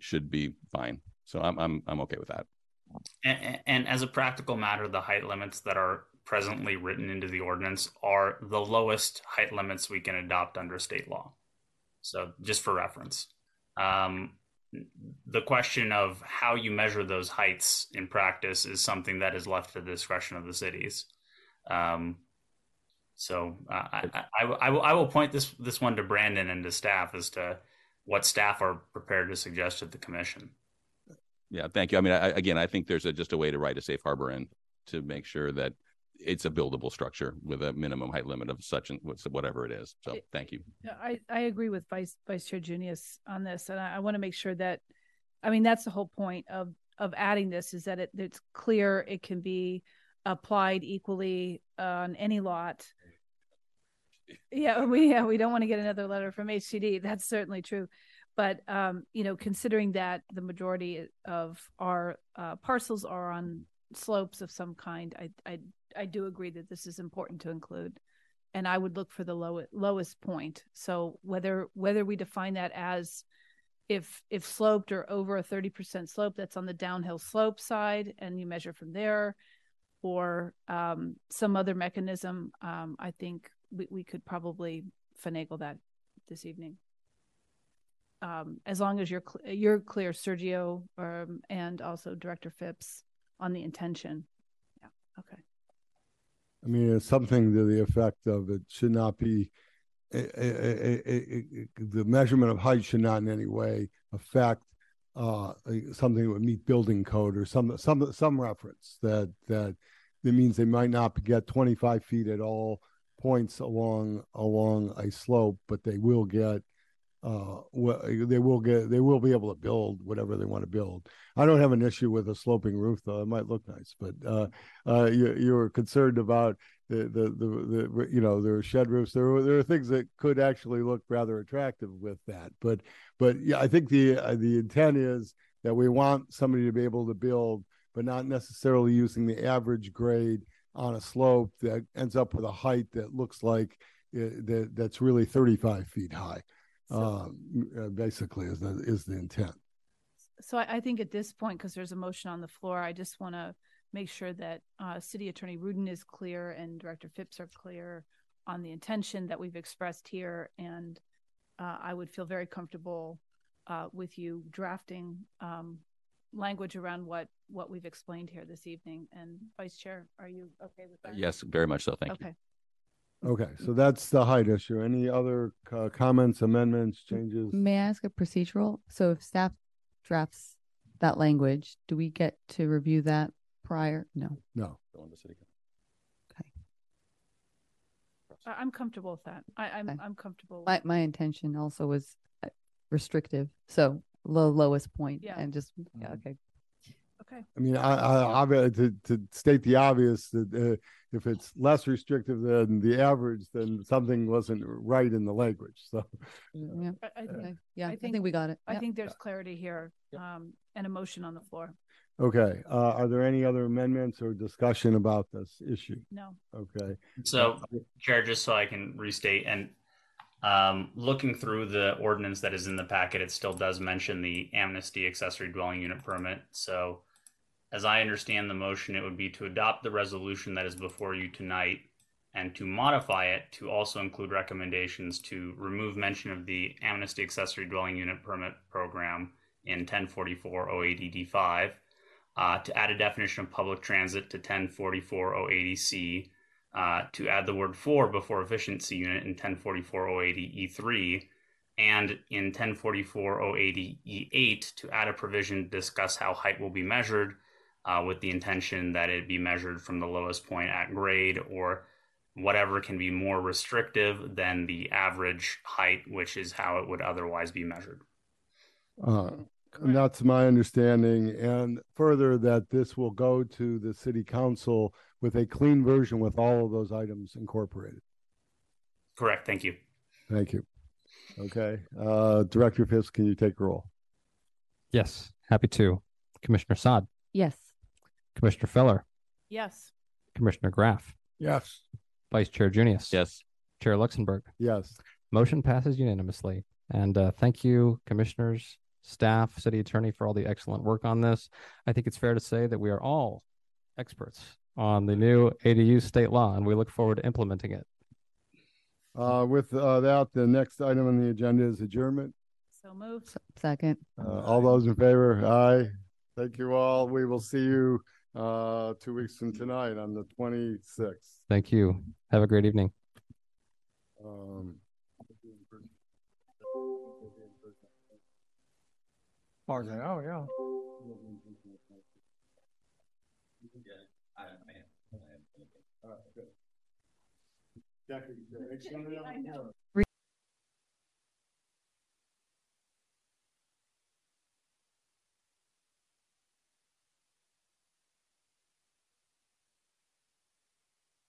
[0.00, 1.00] should be fine.
[1.26, 2.46] So I'm, I'm, I'm okay with that.
[3.24, 7.40] And, and as a practical matter, the height limits that are presently written into the
[7.40, 11.32] ordinance are the lowest height limits we can adopt under state law.
[12.02, 13.26] So just for reference,
[13.76, 14.32] um,
[15.26, 19.72] the question of how you measure those heights in practice is something that is left
[19.72, 21.06] to the discretion of the cities.
[21.68, 22.16] Um,
[23.16, 26.62] so uh, I, I, I, will, I will point this this one to Brandon and
[26.64, 27.58] to staff as to
[28.04, 30.50] what staff are prepared to suggest to the commission.
[31.50, 31.98] Yeah, thank you.
[31.98, 34.00] I mean, I, again, I think there's a, just a way to write a safe
[34.02, 34.48] harbor in
[34.88, 35.72] to make sure that
[36.18, 39.00] it's a buildable structure with a minimum height limit of such and
[39.30, 39.94] whatever it is.
[40.02, 40.60] So thank you.
[41.00, 44.18] I, I agree with Vice Vice Chair Junius on this, and I, I want to
[44.18, 44.80] make sure that,
[45.42, 49.04] I mean, that's the whole point of of adding this is that it, it's clear
[49.06, 49.82] it can be
[50.24, 52.86] applied equally on any lot.
[54.50, 57.00] Yeah, we yeah we don't want to get another letter from HCD.
[57.00, 57.86] That's certainly true,
[58.36, 63.62] but um, you know, considering that the majority of our uh, parcels are on
[63.94, 65.58] slopes of some kind, I I
[65.96, 67.98] I do agree that this is important to include
[68.56, 70.64] and I would look for the lowest lowest point.
[70.72, 73.22] So whether whether we define that as
[73.86, 78.40] if if sloped or over a 30% slope that's on the downhill slope side and
[78.40, 79.36] you measure from there
[80.00, 84.84] or um, some other mechanism, um, I think we, we could probably
[85.22, 85.76] finagle that
[86.26, 86.78] this evening.
[88.22, 93.04] Um, as long as you're cl- you're clear, Sergio, um, and also Director Phipps
[93.38, 94.24] on the intention.
[94.80, 94.88] Yeah.
[95.18, 95.42] Okay.
[96.64, 99.50] I mean, it's something to the effect of it should not be,
[100.10, 101.68] the
[102.06, 104.62] measurement of height should not in any way affect
[105.14, 105.52] uh,
[105.92, 109.74] something that would meet building code or some some some reference that that
[110.22, 112.80] that means they might not get 25 feet at all
[113.20, 116.62] points along along a slope, but they will get
[117.26, 120.68] uh well they will get they will be able to build whatever they want to
[120.68, 121.08] build.
[121.36, 123.20] I don't have an issue with a sloping roof though.
[123.20, 124.46] It might look nice but uh
[124.86, 126.56] uh you, you were concerned about
[126.88, 129.12] the, the the the you know there are shed roofs.
[129.12, 132.80] There are, there are things that could actually look rather attractive with that but
[133.18, 135.34] but yeah i think the uh, the intent is
[135.64, 139.92] that we want somebody to be able to build but not necessarily using the average
[139.92, 140.42] grade
[140.76, 143.78] on a slope that ends up with a height that looks like
[144.14, 146.40] uh, that that's really 35 feet high
[146.90, 147.38] um,
[147.78, 149.52] uh, basically is the is the intent.
[150.40, 152.92] So I, I think at this point, because there's a motion on the floor, I
[152.92, 153.54] just want to
[153.92, 158.04] make sure that uh, City Attorney Rudin is clear and Director Phipps are clear
[158.46, 161.00] on the intention that we've expressed here, and
[161.58, 163.18] uh, I would feel very comfortable
[163.66, 165.78] uh, with you drafting um,
[166.32, 169.08] language around what what we've explained here this evening.
[169.12, 171.16] And Vice Chair, are you okay with that?
[171.16, 171.96] Yes, very much so.
[171.98, 172.24] Thank okay.
[172.24, 172.28] you.
[172.28, 172.36] Okay,
[173.64, 174.80] so that's the height issue.
[174.80, 177.52] Any other uh, comments, amendments, changes?
[177.52, 178.80] May I ask a procedural?
[178.88, 179.52] So if staff
[180.04, 180.56] drafts
[181.00, 183.32] that language, do we get to review that
[183.64, 184.06] prior?
[184.14, 184.38] No.
[184.54, 184.78] No.
[188.46, 189.42] I- I'm comfortable with that.
[189.56, 189.98] I, I'm Okay.
[190.00, 190.62] I'm comfortable.
[190.66, 192.48] My my intention also was uh,
[192.90, 195.34] restrictive, so low lowest point Yeah.
[195.36, 196.36] and just yeah, okay.
[197.32, 197.42] Okay.
[197.56, 200.76] I mean, I, I, I to, to state the obvious that uh,
[201.16, 205.80] if it's less restrictive than the average, then something wasn't right in the language.
[205.90, 206.04] So,
[206.54, 206.92] Yeah.
[207.02, 207.54] I, I think, Okay.
[207.74, 208.58] Yeah, I I think we got it.
[208.66, 208.80] I Yep.
[208.80, 211.74] think there's clarity here, um, and a motion on the floor.
[212.20, 212.62] okay.
[212.70, 216.00] Uh, are there any other amendments or discussion about this issue?
[216.12, 216.28] No.
[216.54, 216.96] Okay.
[217.24, 217.60] So,
[217.98, 219.70] Chair, just so I can restate, and
[220.42, 224.48] um, looking through the ordinance that is in the packet, it still does mention the
[224.54, 226.40] amnesty accessory dwelling unit permit.
[226.52, 227.00] So,
[227.72, 231.14] as I understand the motion, it would be to adopt the resolution that is before
[231.14, 231.80] you tonight
[232.34, 237.66] and to modify it to also include recommendations to remove mention of the amnesty accessory
[237.66, 239.32] dwelling unit permit program
[239.64, 241.72] in 1044 080D5,
[242.36, 246.28] uh, to add a definition of public transit to 1044 080C,
[246.74, 251.28] uh, to add the word for before efficiency unit in 1044 080E3,
[251.78, 257.36] and in 1044 080E8 to add a provision to discuss how height will be measured
[257.86, 261.86] uh, with the intention that it be measured from the lowest point at grade or
[262.34, 267.50] whatever can be more restrictive than the average height, which is how it would otherwise
[267.50, 268.02] be measured.
[269.02, 269.30] Uh,
[269.80, 271.30] and that's my understanding.
[271.30, 276.38] And further, that this will go to the city council with a clean version with
[276.38, 278.00] all of those items incorporated.
[279.16, 279.46] Correct.
[279.46, 279.76] Thank you.
[280.30, 280.64] Thank you.
[281.38, 281.78] Okay.
[281.98, 283.86] Uh, Director Phipps, can you take roll?
[284.92, 286.02] Yes, happy to.
[286.42, 287.65] Commissioner Saad, Yes.
[288.36, 289.04] Commissioner Feller,
[289.48, 289.92] Yes.
[290.34, 291.82] Commissioner Graff, Yes.
[292.32, 293.12] Vice Chair Junius.
[293.12, 293.42] Yes.
[293.82, 294.42] Chair Luxembourg.
[294.58, 294.96] Yes.
[295.32, 296.64] Motion passes unanimously.
[296.90, 301.48] And uh, thank you, commissioners, staff, city attorney, for all the excellent work on this.
[301.86, 303.42] I think it's fair to say that we are all
[303.98, 304.40] experts
[304.76, 307.86] on the new ADU state law, and we look forward to implementing it.
[309.18, 312.34] Uh, with uh, that, the next item on the agenda is adjournment.
[312.82, 313.30] So moved.
[313.56, 313.96] Second.
[314.22, 315.44] Uh, all those in favor?
[315.44, 315.88] Aye.
[316.36, 317.08] Thank you all.
[317.08, 318.00] We will see you
[318.36, 321.40] uh, two weeks from tonight on the 26th.
[321.48, 322.02] Thank you.
[322.30, 322.92] Have a great evening.
[324.24, 324.74] Um,
[329.66, 330.44] Martin, oh, yeah.
[338.08, 338.34] Jackie,